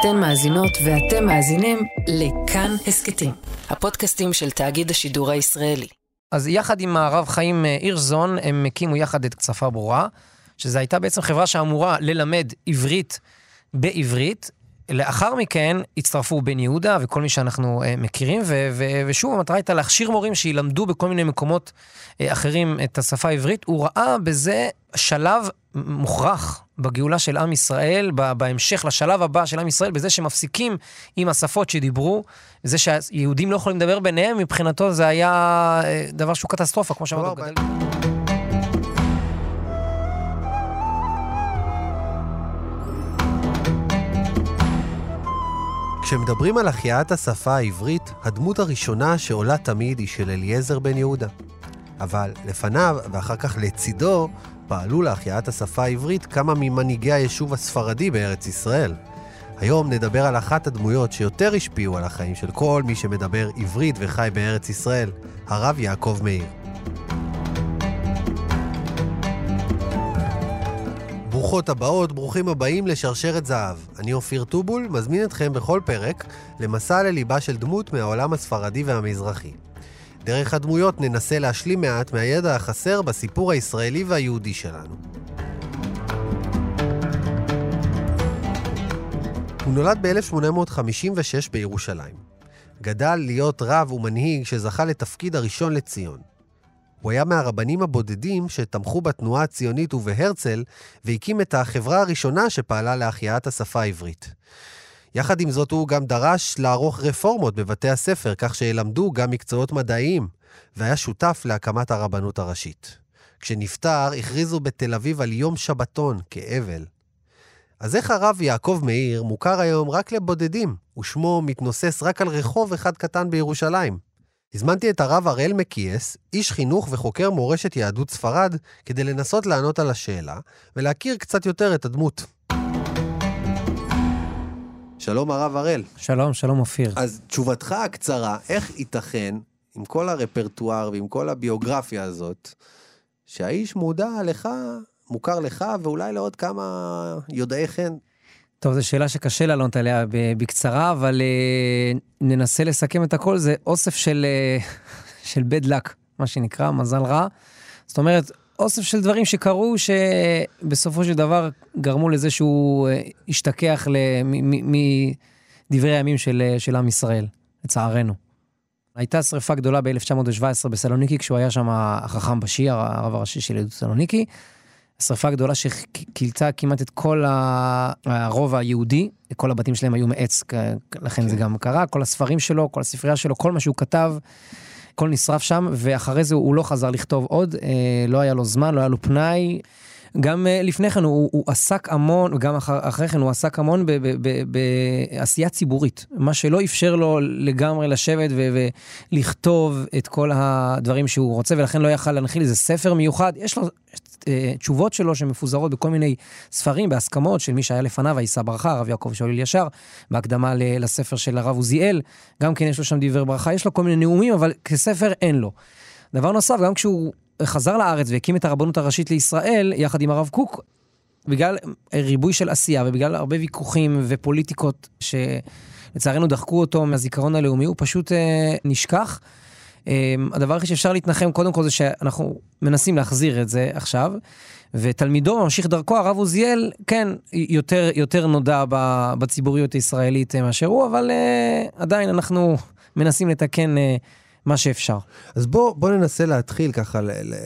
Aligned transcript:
אתן 0.00 0.16
מאזינות 0.16 0.70
ואתם 0.84 1.26
מאזינים 1.26 1.78
לכאן 2.08 2.76
הסכתים, 2.86 3.30
הפודקאסטים 3.70 4.32
של 4.32 4.50
תאגיד 4.50 4.90
השידור 4.90 5.30
הישראלי. 5.30 5.86
אז 6.32 6.48
יחד 6.48 6.80
עם 6.80 6.96
הרב 6.96 7.28
חיים 7.28 7.64
אה, 7.64 7.78
הירשזון, 7.80 8.38
הם 8.42 8.64
הקימו 8.66 8.96
יחד 8.96 9.24
את 9.24 9.34
שפה 9.40 9.70
ברורה, 9.70 10.08
שזו 10.58 10.78
הייתה 10.78 10.98
בעצם 10.98 11.20
חברה 11.20 11.46
שאמורה 11.46 11.96
ללמד 12.00 12.52
עברית 12.66 13.20
בעברית. 13.74 14.50
לאחר 14.90 15.34
מכן 15.34 15.76
הצטרפו 15.96 16.42
בן 16.42 16.58
יהודה 16.58 16.98
וכל 17.00 17.22
מי 17.22 17.28
שאנחנו 17.28 17.82
uh, 17.82 17.86
מכירים, 18.00 18.42
ו- 18.44 18.68
ו- 18.72 19.02
ושוב, 19.06 19.34
המטרה 19.34 19.56
הייתה 19.56 19.74
להכשיר 19.74 20.10
מורים 20.10 20.34
שילמדו 20.34 20.86
בכל 20.86 21.08
מיני 21.08 21.24
מקומות 21.24 21.72
uh, 22.12 22.24
אחרים 22.32 22.78
את 22.84 22.98
השפה 22.98 23.28
העברית. 23.28 23.64
הוא 23.64 23.84
ראה 23.84 24.18
בזה 24.18 24.68
שלב 24.96 25.48
מוכרח 25.74 26.62
בגאולה 26.78 27.18
של 27.18 27.36
עם 27.36 27.52
ישראל, 27.52 28.10
בהמשך 28.36 28.84
לשלב 28.84 29.22
הבא 29.22 29.46
של 29.46 29.58
עם 29.58 29.68
ישראל, 29.68 29.90
בזה 29.90 30.10
שמפסיקים 30.10 30.76
עם 31.16 31.28
השפות 31.28 31.70
שדיברו, 31.70 32.24
זה 32.62 32.78
שהיהודים 32.78 33.50
לא 33.50 33.56
יכולים 33.56 33.78
לדבר 33.78 33.98
ביניהם, 33.98 34.38
מבחינתו 34.38 34.92
זה 34.92 35.06
היה 35.06 35.30
אה, 35.84 36.06
דבר 36.12 36.34
שהוא 36.34 36.48
קטסטרופה, 36.48 36.94
כמו 36.94 37.06
שאמרנו. 37.06 37.87
כשמדברים 46.08 46.58
על 46.58 46.68
החייאת 46.68 47.12
השפה 47.12 47.56
העברית, 47.56 48.12
הדמות 48.24 48.58
הראשונה 48.58 49.18
שעולה 49.18 49.58
תמיד 49.58 49.98
היא 49.98 50.08
של 50.08 50.30
אליעזר 50.30 50.78
בן 50.78 50.96
יהודה. 50.96 51.26
אבל 52.00 52.30
לפניו, 52.46 52.96
ואחר 53.12 53.36
כך 53.36 53.56
לצידו, 53.60 54.28
פעלו 54.68 55.02
להחייאת 55.02 55.48
השפה 55.48 55.84
העברית 55.84 56.26
כמה 56.26 56.54
ממנהיגי 56.54 57.12
היישוב 57.12 57.52
הספרדי 57.52 58.10
בארץ 58.10 58.46
ישראל. 58.46 58.94
היום 59.58 59.90
נדבר 59.92 60.26
על 60.26 60.36
אחת 60.36 60.66
הדמויות 60.66 61.12
שיותר 61.12 61.54
השפיעו 61.54 61.96
על 61.96 62.04
החיים 62.04 62.34
של 62.34 62.50
כל 62.50 62.82
מי 62.86 62.94
שמדבר 62.94 63.48
עברית 63.56 63.96
וחי 63.98 64.28
בארץ 64.32 64.68
ישראל, 64.68 65.10
הרב 65.48 65.78
יעקב 65.78 66.18
מאיר. 66.22 66.44
ברוכות 71.48 71.68
הבאות, 71.68 72.12
ברוכים 72.12 72.48
הבאים 72.48 72.86
לשרשרת 72.86 73.46
זהב. 73.46 73.76
אני 73.98 74.12
אופיר 74.12 74.44
טובול, 74.44 74.86
מזמין 74.90 75.24
אתכם 75.24 75.52
בכל 75.52 75.80
פרק 75.84 76.24
למסע 76.60 77.02
לליבה 77.02 77.40
של 77.40 77.56
דמות 77.56 77.92
מהעולם 77.92 78.32
הספרדי 78.32 78.82
והמזרחי. 78.82 79.52
דרך 80.24 80.54
הדמויות 80.54 81.00
ננסה 81.00 81.38
להשלים 81.38 81.80
מעט 81.80 82.12
מהידע 82.12 82.56
החסר 82.56 83.02
בסיפור 83.02 83.52
הישראלי 83.52 84.04
והיהודי 84.04 84.54
שלנו. 84.54 84.96
הוא 89.64 89.74
נולד 89.74 89.98
ב-1856 90.02 91.50
בירושלים. 91.52 92.14
גדל 92.82 93.16
להיות 93.16 93.62
רב 93.62 93.92
ומנהיג 93.92 94.44
שזכה 94.44 94.84
לתפקיד 94.84 95.36
הראשון 95.36 95.72
לציון. 95.72 96.27
הוא 97.02 97.12
היה 97.12 97.24
מהרבנים 97.24 97.82
הבודדים 97.82 98.48
שתמכו 98.48 99.00
בתנועה 99.00 99.42
הציונית 99.42 99.94
ובהרצל, 99.94 100.64
והקים 101.04 101.40
את 101.40 101.54
החברה 101.54 102.00
הראשונה 102.00 102.50
שפעלה 102.50 102.96
להחייאת 102.96 103.46
השפה 103.46 103.80
העברית. 103.82 104.30
יחד 105.14 105.40
עם 105.40 105.50
זאת, 105.50 105.70
הוא 105.70 105.88
גם 105.88 106.04
דרש 106.04 106.58
לערוך 106.58 107.00
רפורמות 107.00 107.54
בבתי 107.54 107.88
הספר, 107.88 108.34
כך 108.34 108.54
שילמדו 108.54 109.12
גם 109.12 109.30
מקצועות 109.30 109.72
מדעיים, 109.72 110.28
והיה 110.76 110.96
שותף 110.96 111.42
להקמת 111.44 111.90
הרבנות 111.90 112.38
הראשית. 112.38 112.98
כשנפטר, 113.40 114.10
הכריזו 114.18 114.60
בתל 114.60 114.94
אביב 114.94 115.20
על 115.20 115.32
יום 115.32 115.56
שבתון 115.56 116.18
כאבל. 116.30 116.84
אז 117.80 117.96
איך 117.96 118.10
הרב 118.10 118.42
יעקב 118.42 118.80
מאיר 118.82 119.22
מוכר 119.22 119.60
היום 119.60 119.90
רק 119.90 120.12
לבודדים, 120.12 120.76
ושמו 120.98 121.42
מתנוסס 121.42 122.02
רק 122.02 122.20
על 122.20 122.28
רחוב 122.28 122.72
אחד 122.72 122.96
קטן 122.96 123.30
בירושלים? 123.30 124.07
הזמנתי 124.54 124.90
את 124.90 125.00
הרב 125.00 125.28
הראל 125.28 125.52
מקייס, 125.52 126.16
איש 126.32 126.52
חינוך 126.52 126.88
וחוקר 126.90 127.30
מורשת 127.30 127.76
יהדות 127.76 128.10
ספרד, 128.10 128.56
כדי 128.86 129.04
לנסות 129.04 129.46
לענות 129.46 129.78
על 129.78 129.90
השאלה, 129.90 130.40
ולהכיר 130.76 131.16
קצת 131.16 131.46
יותר 131.46 131.74
את 131.74 131.84
הדמות. 131.84 132.24
שלום 134.98 135.30
הרב 135.30 135.56
הראל. 135.56 135.82
שלום, 135.96 136.32
שלום 136.32 136.60
אופיר. 136.60 136.92
אז 136.96 137.20
תשובתך 137.26 137.72
הקצרה, 137.72 138.38
איך 138.48 138.78
ייתכן, 138.78 139.34
עם 139.76 139.84
כל 139.84 140.08
הרפרטואר 140.08 140.90
ועם 140.92 141.08
כל 141.08 141.28
הביוגרפיה 141.28 142.02
הזאת, 142.02 142.54
שהאיש 143.26 143.76
מודע 143.76 144.10
לך, 144.24 144.48
מוכר 145.10 145.40
לך, 145.40 145.64
ואולי 145.82 146.12
לעוד 146.12 146.36
כמה 146.36 147.18
יודעי 147.28 147.68
חן? 147.68 147.96
טוב, 148.60 148.74
זו 148.74 148.86
שאלה 148.86 149.08
שקשה 149.08 149.46
לענות 149.46 149.76
עליה 149.76 150.04
בקצרה, 150.10 150.90
אבל 150.90 151.20
uh, 151.20 151.98
ננסה 152.20 152.64
לסכם 152.64 153.04
את 153.04 153.14
הכל. 153.14 153.38
זה 153.38 153.54
אוסף 153.66 153.96
של, 153.96 154.26
uh, 154.60 154.64
של 155.30 155.42
bad 155.42 155.64
luck, 155.64 155.92
מה 156.18 156.26
שנקרא, 156.26 156.70
מזל 156.70 157.02
רע. 157.02 157.26
זאת 157.86 157.98
אומרת, 157.98 158.30
אוסף 158.58 158.82
של 158.82 159.00
דברים 159.00 159.24
שקרו, 159.24 159.74
שבסופו 159.78 161.04
של 161.04 161.14
דבר 161.14 161.48
גרמו 161.80 162.08
לזה 162.08 162.30
שהוא 162.30 162.88
uh, 162.88 163.10
השתכח 163.28 163.86
מדברי 165.70 165.96
הימים 165.96 166.18
של, 166.18 166.54
של 166.58 166.76
עם 166.76 166.88
ישראל, 166.88 167.26
לצערנו. 167.64 168.14
הייתה 168.96 169.22
שריפה 169.22 169.54
גדולה 169.54 169.80
ב-1917 169.80 170.68
בסלוניקי, 170.70 171.18
כשהוא 171.18 171.38
היה 171.38 171.50
שם 171.50 171.68
החכם 171.70 172.40
בשי, 172.40 172.70
הרב 172.70 173.14
הראשי 173.14 173.40
של 173.40 173.56
יהדות 173.56 173.72
סלוניקי. 173.72 174.24
שריפה 175.02 175.30
גדולה 175.30 175.54
שכילתה 175.54 176.52
כמעט 176.52 176.82
את 176.82 176.90
כל 176.90 177.24
הרוב 178.06 178.54
היהודי, 178.54 179.10
כל 179.36 179.50
הבתים 179.50 179.74
שלהם 179.74 179.94
היו 179.94 180.06
מעץ, 180.06 180.44
לכן 181.02 181.22
כן. 181.22 181.28
זה 181.28 181.36
גם 181.36 181.58
קרה, 181.58 181.86
כל 181.86 182.02
הספרים 182.02 182.38
שלו, 182.38 182.72
כל 182.72 182.80
הספרייה 182.80 183.16
שלו, 183.16 183.36
כל 183.36 183.52
מה 183.52 183.60
שהוא 183.60 183.74
כתב, 183.76 184.14
הכל 184.94 185.08
נשרף 185.08 185.42
שם, 185.42 185.68
ואחרי 185.72 186.24
זה 186.24 186.34
הוא 186.34 186.54
לא 186.54 186.62
חזר 186.62 186.90
לכתוב 186.90 187.24
עוד, 187.24 187.54
אה, 187.54 188.04
לא 188.08 188.18
היה 188.18 188.34
לו 188.34 188.44
זמן, 188.44 188.74
לא 188.74 188.80
היה 188.80 188.88
לו 188.88 189.02
פנאי. 189.02 189.60
גם 190.20 190.46
uh, 190.46 190.66
לפני 190.66 190.90
כן 190.90 191.04
הוא, 191.04 191.30
הוא 191.32 191.44
עסק 191.46 191.88
המון, 191.92 192.34
וגם 192.34 192.56
אחר, 192.56 192.78
אחרי 192.82 193.08
כן 193.08 193.20
הוא 193.20 193.30
עסק 193.30 193.58
המון 193.58 193.86
בעשייה 194.46 195.48
ציבורית, 195.48 196.06
מה 196.10 196.34
שלא 196.34 196.64
אפשר 196.64 196.96
לו 196.96 197.20
לגמרי 197.20 197.88
לשבת 197.88 198.30
ו, 198.32 198.66
ולכתוב 199.12 199.86
את 199.98 200.08
כל 200.08 200.30
הדברים 200.34 201.08
שהוא 201.08 201.34
רוצה, 201.34 201.54
ולכן 201.58 201.82
לא 201.82 201.88
יכל 201.88 202.12
להנחיל 202.12 202.42
איזה 202.42 202.56
ספר 202.56 202.94
מיוחד. 202.94 203.32
יש 203.36 203.58
לו 203.58 203.66
uh, 203.66 204.24
תשובות 204.58 204.92
שלו 204.92 205.14
שמפוזרות 205.14 205.70
בכל 205.70 205.90
מיני 205.90 206.14
ספרים, 206.52 206.88
בהסכמות 206.88 207.40
של 207.40 207.52
מי 207.52 207.62
שהיה 207.62 207.82
לפניו, 207.82 208.18
הישא 208.18 208.42
ברכה, 208.42 208.70
הרב 208.70 208.88
יעקב 208.88 209.12
שאול 209.12 209.30
אלישר, 209.30 209.66
בהקדמה 210.10 210.52
לספר 210.56 211.16
של 211.16 211.38
הרב 211.38 211.56
עוזיאל, 211.56 212.00
גם 212.42 212.54
כן 212.54 212.64
יש 212.64 212.78
לו 212.78 212.84
שם 212.84 212.98
דברי 213.00 213.24
ברכה, 213.24 213.54
יש 213.54 213.64
לו 213.64 213.74
כל 213.74 213.82
מיני 213.82 213.96
נאומים, 213.96 214.34
אבל 214.34 214.52
כספר 214.64 215.12
אין 215.22 215.36
לו. 215.36 215.52
דבר 216.14 216.32
נוסף, 216.32 216.60
גם 216.64 216.74
כשהוא 216.74 217.12
חזר 217.42 217.76
לארץ 217.76 218.10
והקים 218.10 218.36
את 218.36 218.44
הרבנות 218.44 218.76
הראשית 218.76 219.10
לישראל, 219.10 219.72
יחד 219.76 220.02
עם 220.02 220.10
הרב 220.10 220.28
קוק, 220.28 220.60
בגלל 221.28 221.56
ריבוי 221.94 222.32
של 222.32 222.48
עשייה 222.48 222.84
ובגלל 222.86 223.14
הרבה 223.14 223.36
ויכוחים 223.36 224.00
ופוליטיקות 224.08 224.88
שלצערנו 225.00 226.26
דחקו 226.26 226.60
אותו 226.60 226.86
מהזיכרון 226.86 227.36
הלאומי, 227.36 227.64
הוא 227.64 227.74
פשוט 227.78 228.12
אה, 228.12 228.56
נשכח. 228.64 229.20
אה, 229.88 230.14
הדבר 230.32 230.56
הכי 230.56 230.66
שאפשר 230.66 230.92
להתנחם 230.92 231.32
קודם 231.32 231.52
כל 231.52 231.62
זה 231.62 231.70
שאנחנו 231.70 232.40
מנסים 232.62 232.96
להחזיר 232.96 233.42
את 233.42 233.48
זה 233.48 233.70
עכשיו, 233.74 234.12
ותלמידו 234.74 235.42
ממשיך 235.44 235.66
דרכו, 235.66 235.96
הרב 235.96 236.16
עוזיאל, 236.16 236.72
כן, 236.86 237.08
יותר, 237.32 237.90
יותר 237.94 238.26
נודע 238.26 238.64
בציבוריות 239.18 239.72
הישראלית 239.72 240.34
מאשר 240.34 240.66
הוא, 240.66 240.86
אבל 240.86 241.10
אה, 241.10 241.66
עדיין 241.76 242.08
אנחנו 242.08 242.56
מנסים 242.96 243.28
לתקן 243.28 243.78
אה, 243.78 243.96
מה 244.48 244.56
שאפשר. 244.56 244.98
אז 245.34 245.46
בוא, 245.46 245.74
בוא 245.76 245.90
ננסה 245.90 246.26
להתחיל 246.26 246.72
ככה 246.72 247.00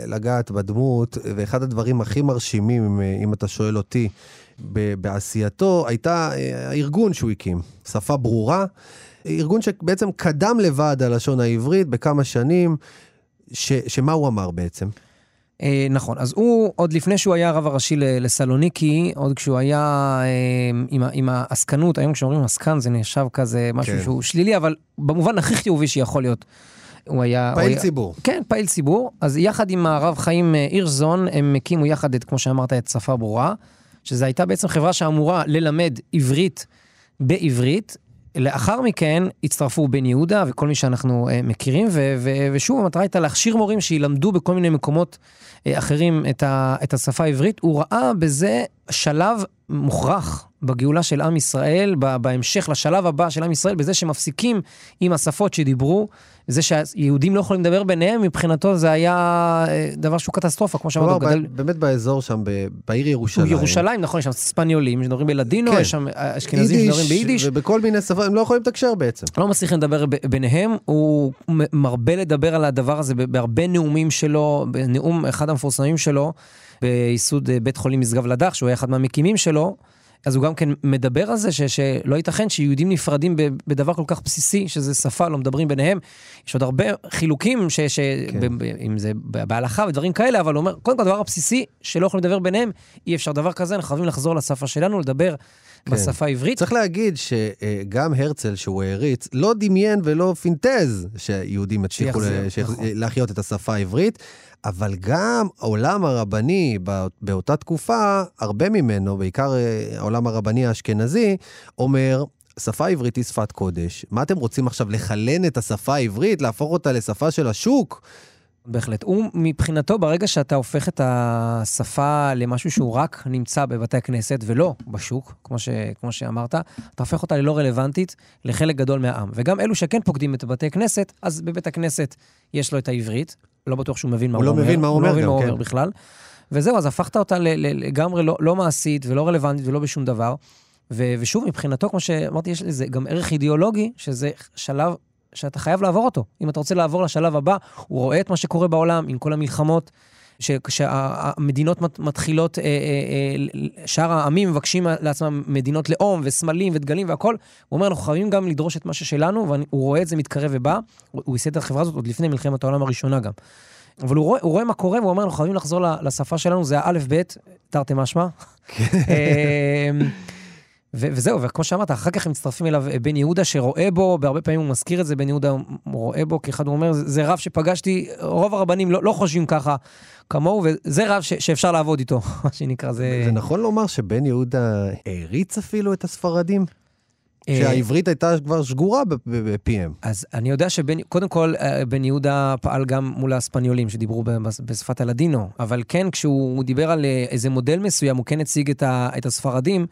לגעת 0.06 0.50
בדמות, 0.50 1.18
ואחד 1.36 1.62
הדברים 1.62 2.00
הכי 2.00 2.22
מרשימים, 2.22 3.00
אם, 3.00 3.32
אתה 3.32 3.48
שואל 3.48 3.76
אותי, 3.76 4.08
בעשייתו, 4.98 5.84
הייתה 5.88 6.30
אה, 6.34 6.68
הארגון 6.68 7.12
שהוא 7.12 7.30
הקים, 7.30 7.60
שפה 7.88 8.16
ברורה, 8.16 8.64
ארגון 9.26 9.62
שבעצם 9.62 10.12
קדם 10.12 10.60
לוועד 10.60 11.02
הלשון 11.02 11.40
העברית 11.40 11.88
בכמה 11.88 12.24
שנים, 12.24 12.76
ש, 13.52 13.72
שמה 13.72 14.12
הוא 14.12 14.28
אמר 14.28 14.50
בעצם? 14.50 14.88
אה, 15.62 15.86
נכון, 15.90 16.18
אז 16.18 16.32
הוא, 16.36 16.72
עוד 16.76 16.92
לפני 16.92 17.18
שהוא 17.18 17.34
היה 17.34 17.48
הרב 17.48 17.66
הראשי 17.66 17.96
לסלוניקי, 17.96 19.12
עוד 19.16 19.36
כשהוא 19.36 19.58
היה 19.58 20.20
אה, 20.24 20.80
עם, 20.88 21.02
עם 21.12 21.28
העסקנות, 21.28 21.98
היום 21.98 22.12
כשאומרים 22.12 22.44
עסקן 22.44 22.80
זה 22.80 22.90
נחשב 22.90 23.26
כזה 23.32 23.70
משהו 23.74 23.96
כן. 23.96 24.02
שהוא 24.02 24.22
שלילי, 24.22 24.56
אבל 24.56 24.74
במובן 24.98 25.38
הכי 25.38 25.56
חיובי 25.56 25.88
שיכול 25.88 26.22
להיות. 26.22 26.44
הוא 27.08 27.22
היה... 27.22 27.52
פעיל 27.54 27.66
הוא 27.66 27.72
היה, 27.72 27.80
ציבור. 27.80 28.14
כן, 28.24 28.42
פעיל 28.48 28.66
ציבור. 28.66 29.10
אז 29.20 29.36
יחד 29.36 29.70
עם 29.70 29.86
הרב 29.86 30.18
חיים 30.18 30.54
אה, 30.54 30.68
הירשזון, 30.70 31.28
הם 31.32 31.54
הקימו 31.56 31.86
יחד 31.86 32.14
את, 32.14 32.24
כמו 32.24 32.38
שאמרת, 32.38 32.72
את 32.72 32.88
שפה 32.88 33.16
ברורה, 33.16 33.54
שזו 34.04 34.24
הייתה 34.24 34.46
בעצם 34.46 34.68
חברה 34.68 34.92
שאמורה 34.92 35.42
ללמד 35.46 35.98
עברית 36.12 36.66
בעברית. 37.20 37.96
לאחר 38.36 38.80
מכן 38.80 39.22
הצטרפו 39.44 39.88
בן 39.88 40.06
יהודה 40.06 40.44
וכל 40.46 40.68
מי 40.68 40.74
שאנחנו 40.74 41.28
uh, 41.28 41.46
מכירים, 41.46 41.88
ו- 41.90 42.14
ו- 42.18 42.48
ושוב, 42.52 42.80
המטרה 42.80 43.02
הייתה 43.02 43.20
להכשיר 43.20 43.56
מורים 43.56 43.80
שילמדו 43.80 44.32
בכל 44.32 44.54
מיני 44.54 44.68
מקומות 44.70 45.18
uh, 45.56 45.78
אחרים 45.78 46.24
את, 46.30 46.42
ה- 46.42 46.76
את 46.82 46.94
השפה 46.94 47.24
העברית. 47.24 47.60
הוא 47.60 47.80
ראה 47.82 48.14
בזה 48.14 48.64
שלב 48.90 49.44
מוכרח 49.68 50.48
בגאולה 50.62 51.02
של 51.02 51.20
עם 51.20 51.36
ישראל, 51.36 51.94
בהמשך 52.20 52.68
לשלב 52.68 53.06
הבא 53.06 53.30
של 53.30 53.42
עם 53.42 53.52
ישראל, 53.52 53.74
בזה 53.74 53.94
שמפסיקים 53.94 54.60
עם 55.00 55.12
השפות 55.12 55.54
שדיברו, 55.54 56.08
זה 56.48 56.62
שהיהודים 56.62 57.34
לא 57.34 57.40
יכולים 57.40 57.62
לדבר 57.62 57.82
ביניהם, 57.82 58.22
מבחינתו 58.22 58.76
זה 58.76 58.90
היה 58.90 59.14
אה, 59.68 59.90
דבר 59.96 60.18
שהוא 60.18 60.32
קטסטרופה, 60.32 60.78
כמו 60.78 60.90
שאמרנו, 60.90 61.18
גדל... 61.18 61.46
באמת 61.50 61.76
באזור 61.76 62.22
שם, 62.22 62.42
בעיר 62.88 63.08
ירושלים. 63.08 63.46
ירושלים, 63.46 64.00
נכון, 64.00 64.18
יש 64.18 64.24
שם 64.24 64.32
ספניולים 64.32 65.02
שמדברים 65.02 65.26
בלדינו, 65.26 65.72
כן. 65.72 65.80
יש 65.80 65.90
שם 65.90 66.06
אשכנזים 66.14 66.80
שמדברים 66.80 67.06
ביידיש. 67.08 67.44
ובכל 67.44 67.80
מיני 67.80 68.00
שפות, 68.00 68.26
הם 68.26 68.34
לא 68.34 68.40
יכולים 68.40 68.62
לתקשר 68.62 68.94
בעצם. 68.94 69.26
לא 69.38 69.48
מצליחים 69.48 69.78
לדבר 69.78 70.04
ביניהם, 70.06 70.70
הוא 70.84 71.32
מרבה 71.72 72.16
לדבר 72.16 72.54
על 72.54 72.64
הדבר 72.64 72.98
הזה 72.98 73.14
בהרבה 73.14 73.66
נאומים 73.66 74.10
שלו, 74.10 74.66
בנאום 74.70 75.26
אחד 75.26 75.50
המפורסמים 75.50 75.98
שלו, 75.98 76.32
בייסוד 76.82 77.50
אה, 77.50 77.60
בית 77.60 77.76
חולים 77.76 78.00
משגב 78.00 78.26
לדח, 78.26 78.54
שהוא 78.54 78.66
היה 78.66 78.74
אחד 78.74 78.90
מהמקימים 78.90 79.36
שלו. 79.36 79.76
אז 80.26 80.36
הוא 80.36 80.44
גם 80.44 80.54
כן 80.54 80.68
מדבר 80.84 81.30
על 81.30 81.36
זה 81.36 81.52
ש, 81.52 81.62
שלא 81.62 82.16
ייתכן 82.16 82.48
שיהודים 82.48 82.88
נפרדים 82.88 83.36
בדבר 83.66 83.94
כל 83.94 84.04
כך 84.06 84.22
בסיסי, 84.22 84.68
שזה 84.68 84.94
שפה, 84.94 85.28
לא 85.28 85.38
מדברים 85.38 85.68
ביניהם. 85.68 85.98
יש 86.48 86.54
עוד 86.54 86.62
הרבה 86.62 86.84
חילוקים, 87.10 87.70
ש, 87.70 87.80
ש, 87.80 88.00
כן. 88.30 88.58
ב, 88.58 88.62
אם 88.62 88.98
זה 88.98 89.12
בהלכה 89.24 89.84
ודברים 89.88 90.12
כאלה, 90.12 90.40
אבל 90.40 90.54
הוא 90.54 90.60
אומר, 90.60 90.74
קודם 90.82 90.96
כל 90.96 91.02
הדבר 91.02 91.20
הבסיסי 91.20 91.64
שלא 91.80 92.06
יכולים 92.06 92.24
לדבר 92.24 92.38
ביניהם, 92.38 92.70
אי 93.06 93.14
אפשר 93.14 93.32
דבר 93.32 93.52
כזה, 93.52 93.74
אנחנו 93.74 93.88
חייבים 93.88 94.06
לחזור 94.06 94.34
לשפה 94.34 94.66
שלנו, 94.66 95.00
לדבר 95.00 95.34
כן. 95.86 95.92
בשפה 95.92 96.24
העברית. 96.26 96.58
צריך 96.58 96.72
להגיד 96.72 97.16
שגם 97.16 98.14
הרצל, 98.14 98.54
שהוא 98.54 98.82
העריץ, 98.82 99.28
לא 99.32 99.54
דמיין 99.58 100.00
ולא 100.04 100.34
פינטז 100.40 101.06
שיהודים 101.16 101.84
יצליחו 101.84 102.20
נכון. 102.62 102.76
להחיות 102.80 103.30
את 103.30 103.38
השפה 103.38 103.74
העברית. 103.74 104.18
אבל 104.64 104.94
גם 105.00 105.48
העולם 105.60 106.04
הרבני 106.04 106.78
באותה 107.22 107.56
תקופה, 107.56 108.22
הרבה 108.40 108.68
ממנו, 108.68 109.16
בעיקר 109.16 109.54
אה, 109.54 109.98
העולם 109.98 110.26
הרבני 110.26 110.66
האשכנזי, 110.66 111.36
אומר, 111.78 112.24
שפה 112.58 112.88
עברית 112.88 113.16
היא 113.16 113.24
שפת 113.24 113.52
קודש. 113.52 114.06
מה 114.10 114.22
אתם 114.22 114.36
רוצים 114.36 114.66
עכשיו, 114.66 114.90
לחלן 114.90 115.44
את 115.44 115.56
השפה 115.56 115.94
העברית, 115.94 116.42
להפוך 116.42 116.72
אותה 116.72 116.92
לשפה 116.92 117.30
של 117.30 117.46
השוק? 117.46 118.02
בהחלט. 118.66 119.02
הוא, 119.02 119.24
מבחינתו, 119.34 119.98
ברגע 119.98 120.26
שאתה 120.26 120.54
הופך 120.54 120.88
את 120.88 121.00
השפה 121.04 122.34
למשהו 122.34 122.70
שהוא 122.70 122.92
רק 122.92 123.22
נמצא 123.26 123.66
בבתי 123.66 123.96
הכנסת 123.96 124.40
ולא 124.46 124.74
בשוק, 124.86 125.34
כמו, 125.44 125.58
ש, 125.58 125.68
כמו 126.00 126.12
שאמרת, 126.12 126.54
אתה 126.54 127.02
הופך 127.02 127.22
אותה 127.22 127.36
ללא 127.36 127.58
רלוונטית 127.58 128.16
לחלק 128.44 128.76
גדול 128.76 129.00
מהעם. 129.00 129.30
וגם 129.34 129.60
אלו 129.60 129.74
שכן 129.74 130.00
פוקדים 130.04 130.34
את 130.34 130.44
בתי 130.44 130.70
כנסת, 130.70 131.12
אז 131.22 131.40
בבית 131.40 131.66
הכנסת 131.66 132.16
יש 132.54 132.72
לו 132.72 132.78
את 132.78 132.88
העברית, 132.88 133.36
לא 133.66 133.76
בטוח 133.76 133.96
שהוא 133.96 134.10
מבין 134.10 134.30
מה 134.30 134.38
הוא, 134.38 134.46
הוא 134.46 134.56
לא 134.56 134.62
מבין 134.62 134.80
מה 134.80 134.86
הוא 134.86 134.96
אומר, 134.96 135.08
הוא 135.08 135.16
לא 135.16 135.16
מבין 135.16 135.26
מה 135.26 135.32
הוא 135.32 135.42
אומר 135.42 135.56
כן. 135.56 135.60
בכלל. 135.60 135.90
וזהו, 136.52 136.76
אז 136.76 136.86
הפכת 136.86 137.16
אותה 137.16 137.38
לגמרי 137.38 138.22
לא, 138.22 138.36
לא 138.40 138.56
מעשית 138.56 139.06
ולא 139.06 139.28
רלוונטית 139.28 139.66
ולא 139.66 139.78
בשום 139.78 140.04
דבר. 140.04 140.34
ו, 140.90 141.14
ושוב, 141.18 141.44
מבחינתו, 141.46 141.88
כמו 141.90 142.00
שאמרתי, 142.00 142.50
יש 142.50 142.62
לזה 142.62 142.86
גם 142.86 143.06
ערך 143.06 143.32
אידיאולוגי, 143.32 143.92
שזה 143.96 144.30
שלב 144.54 144.94
שאתה 145.34 145.58
חייב 145.58 145.82
לעבור 145.82 146.04
אותו. 146.04 146.24
אם 146.40 146.48
אתה 146.48 146.60
רוצה 146.60 146.74
לעבור 146.74 147.02
לשלב 147.02 147.36
הבא, 147.36 147.56
הוא 147.86 148.00
רואה 148.00 148.20
את 148.20 148.30
מה 148.30 148.36
שקורה 148.36 148.68
בעולם 148.68 149.04
עם 149.08 149.18
כל 149.18 149.32
המלחמות, 149.32 149.90
כשהמדינות 150.64 151.98
מתחילות, 151.98 152.58
אה, 152.58 152.64
אה, 152.64 152.68
אה, 153.54 153.86
שאר 153.86 154.12
העמים 154.12 154.50
מבקשים 154.50 154.86
לעצמם 155.00 155.42
מדינות 155.46 155.90
לאום 155.90 156.20
וסמלים 156.24 156.72
ודגלים 156.76 157.08
והכול, 157.08 157.36
הוא 157.68 157.76
אומר, 157.76 157.86
אנחנו 157.86 158.02
חייבים 158.02 158.30
גם 158.30 158.48
לדרוש 158.48 158.76
את 158.76 158.86
מה 158.86 158.94
ששלנו, 158.94 159.48
והוא 159.48 159.82
רואה 159.82 160.02
את 160.02 160.08
זה 160.08 160.16
מתקרב 160.16 160.50
ובא. 160.54 160.78
הוא 161.10 161.36
ייסד 161.36 161.50
את 161.50 161.56
החברה 161.56 161.82
הזאת 161.82 161.94
עוד 161.94 162.06
לפני 162.06 162.28
מלחמת 162.28 162.64
העולם 162.64 162.82
הראשונה 162.82 163.20
גם. 163.20 163.32
אבל 164.02 164.16
הוא 164.16 164.24
רואה, 164.24 164.40
הוא 164.42 164.52
רואה 164.52 164.64
מה 164.64 164.74
קורה, 164.74 164.98
והוא 164.98 165.10
אומר, 165.10 165.22
אנחנו 165.22 165.36
חייבים 165.36 165.54
לחזור 165.54 165.80
לשפה 166.02 166.38
שלנו, 166.38 166.64
זה 166.64 166.78
האלף-בית, 166.78 167.36
תרתי 167.70 167.94
משמע. 167.94 168.26
ו- 170.94 171.06
וזהו, 171.12 171.42
וכמו 171.42 171.64
שאמרת, 171.64 171.90
אחר 171.90 172.10
כך 172.10 172.26
הם 172.26 172.30
מצטרפים 172.32 172.66
אליו 172.66 172.84
אה, 172.90 172.98
בן 172.98 173.16
יהודה, 173.16 173.44
שרואה 173.44 173.88
בו, 173.90 174.18
בהרבה 174.18 174.40
פעמים 174.42 174.60
הוא 174.60 174.68
מזכיר 174.68 175.00
את 175.00 175.06
זה, 175.06 175.16
בן 175.16 175.28
יהודה 175.28 175.52
רואה 175.86 176.24
בו, 176.24 176.42
כאחד 176.42 176.66
הוא 176.66 176.74
אומר, 176.74 176.92
זה 176.92 177.26
רב 177.26 177.38
שפגשתי, 177.38 178.08
רוב 178.20 178.54
הרבנים 178.54 178.90
לא, 178.90 179.02
לא 179.02 179.12
חושבים 179.12 179.46
ככה 179.46 179.76
כמוהו, 180.30 180.64
וזה 180.64 181.16
רב 181.16 181.22
ש- 181.22 181.32
שאפשר 181.34 181.72
לעבוד 181.72 181.98
איתו, 181.98 182.20
מה 182.44 182.52
שנקרא, 182.52 182.92
זה... 182.92 183.22
זה 183.24 183.32
נכון 183.32 183.60
לומר 183.60 183.86
שבן 183.86 184.26
יהודה 184.26 184.84
העריץ 185.06 185.58
אפילו 185.58 185.92
את 185.92 186.04
הספרדים? 186.04 186.64
אה, 187.48 187.58
שהעברית 187.62 188.08
הייתה 188.08 188.34
כבר 188.44 188.62
שגורה 188.62 189.02
בפיהם. 189.26 189.92
אז 190.02 190.26
אני 190.34 190.50
יודע 190.50 190.70
שקודם 190.70 191.28
כל, 191.28 191.54
אה, 191.60 191.84
בן 191.84 192.04
יהודה 192.04 192.54
פעל 192.62 192.84
גם 192.84 193.12
מול 193.16 193.32
האספניולים 193.32 193.88
שדיברו 193.88 194.24
בשפת 194.64 195.00
הלדינו, 195.00 195.48
אבל 195.60 195.82
כן, 195.88 196.10
כשהוא 196.10 196.64
דיבר 196.64 196.90
על 196.90 197.04
איזה 197.28 197.50
מודל 197.50 197.78
מסוים, 197.78 198.16
הוא 198.16 198.26
כן 198.26 198.40
הציג 198.40 198.72
את 198.82 199.26
הספרדים. 199.26 199.86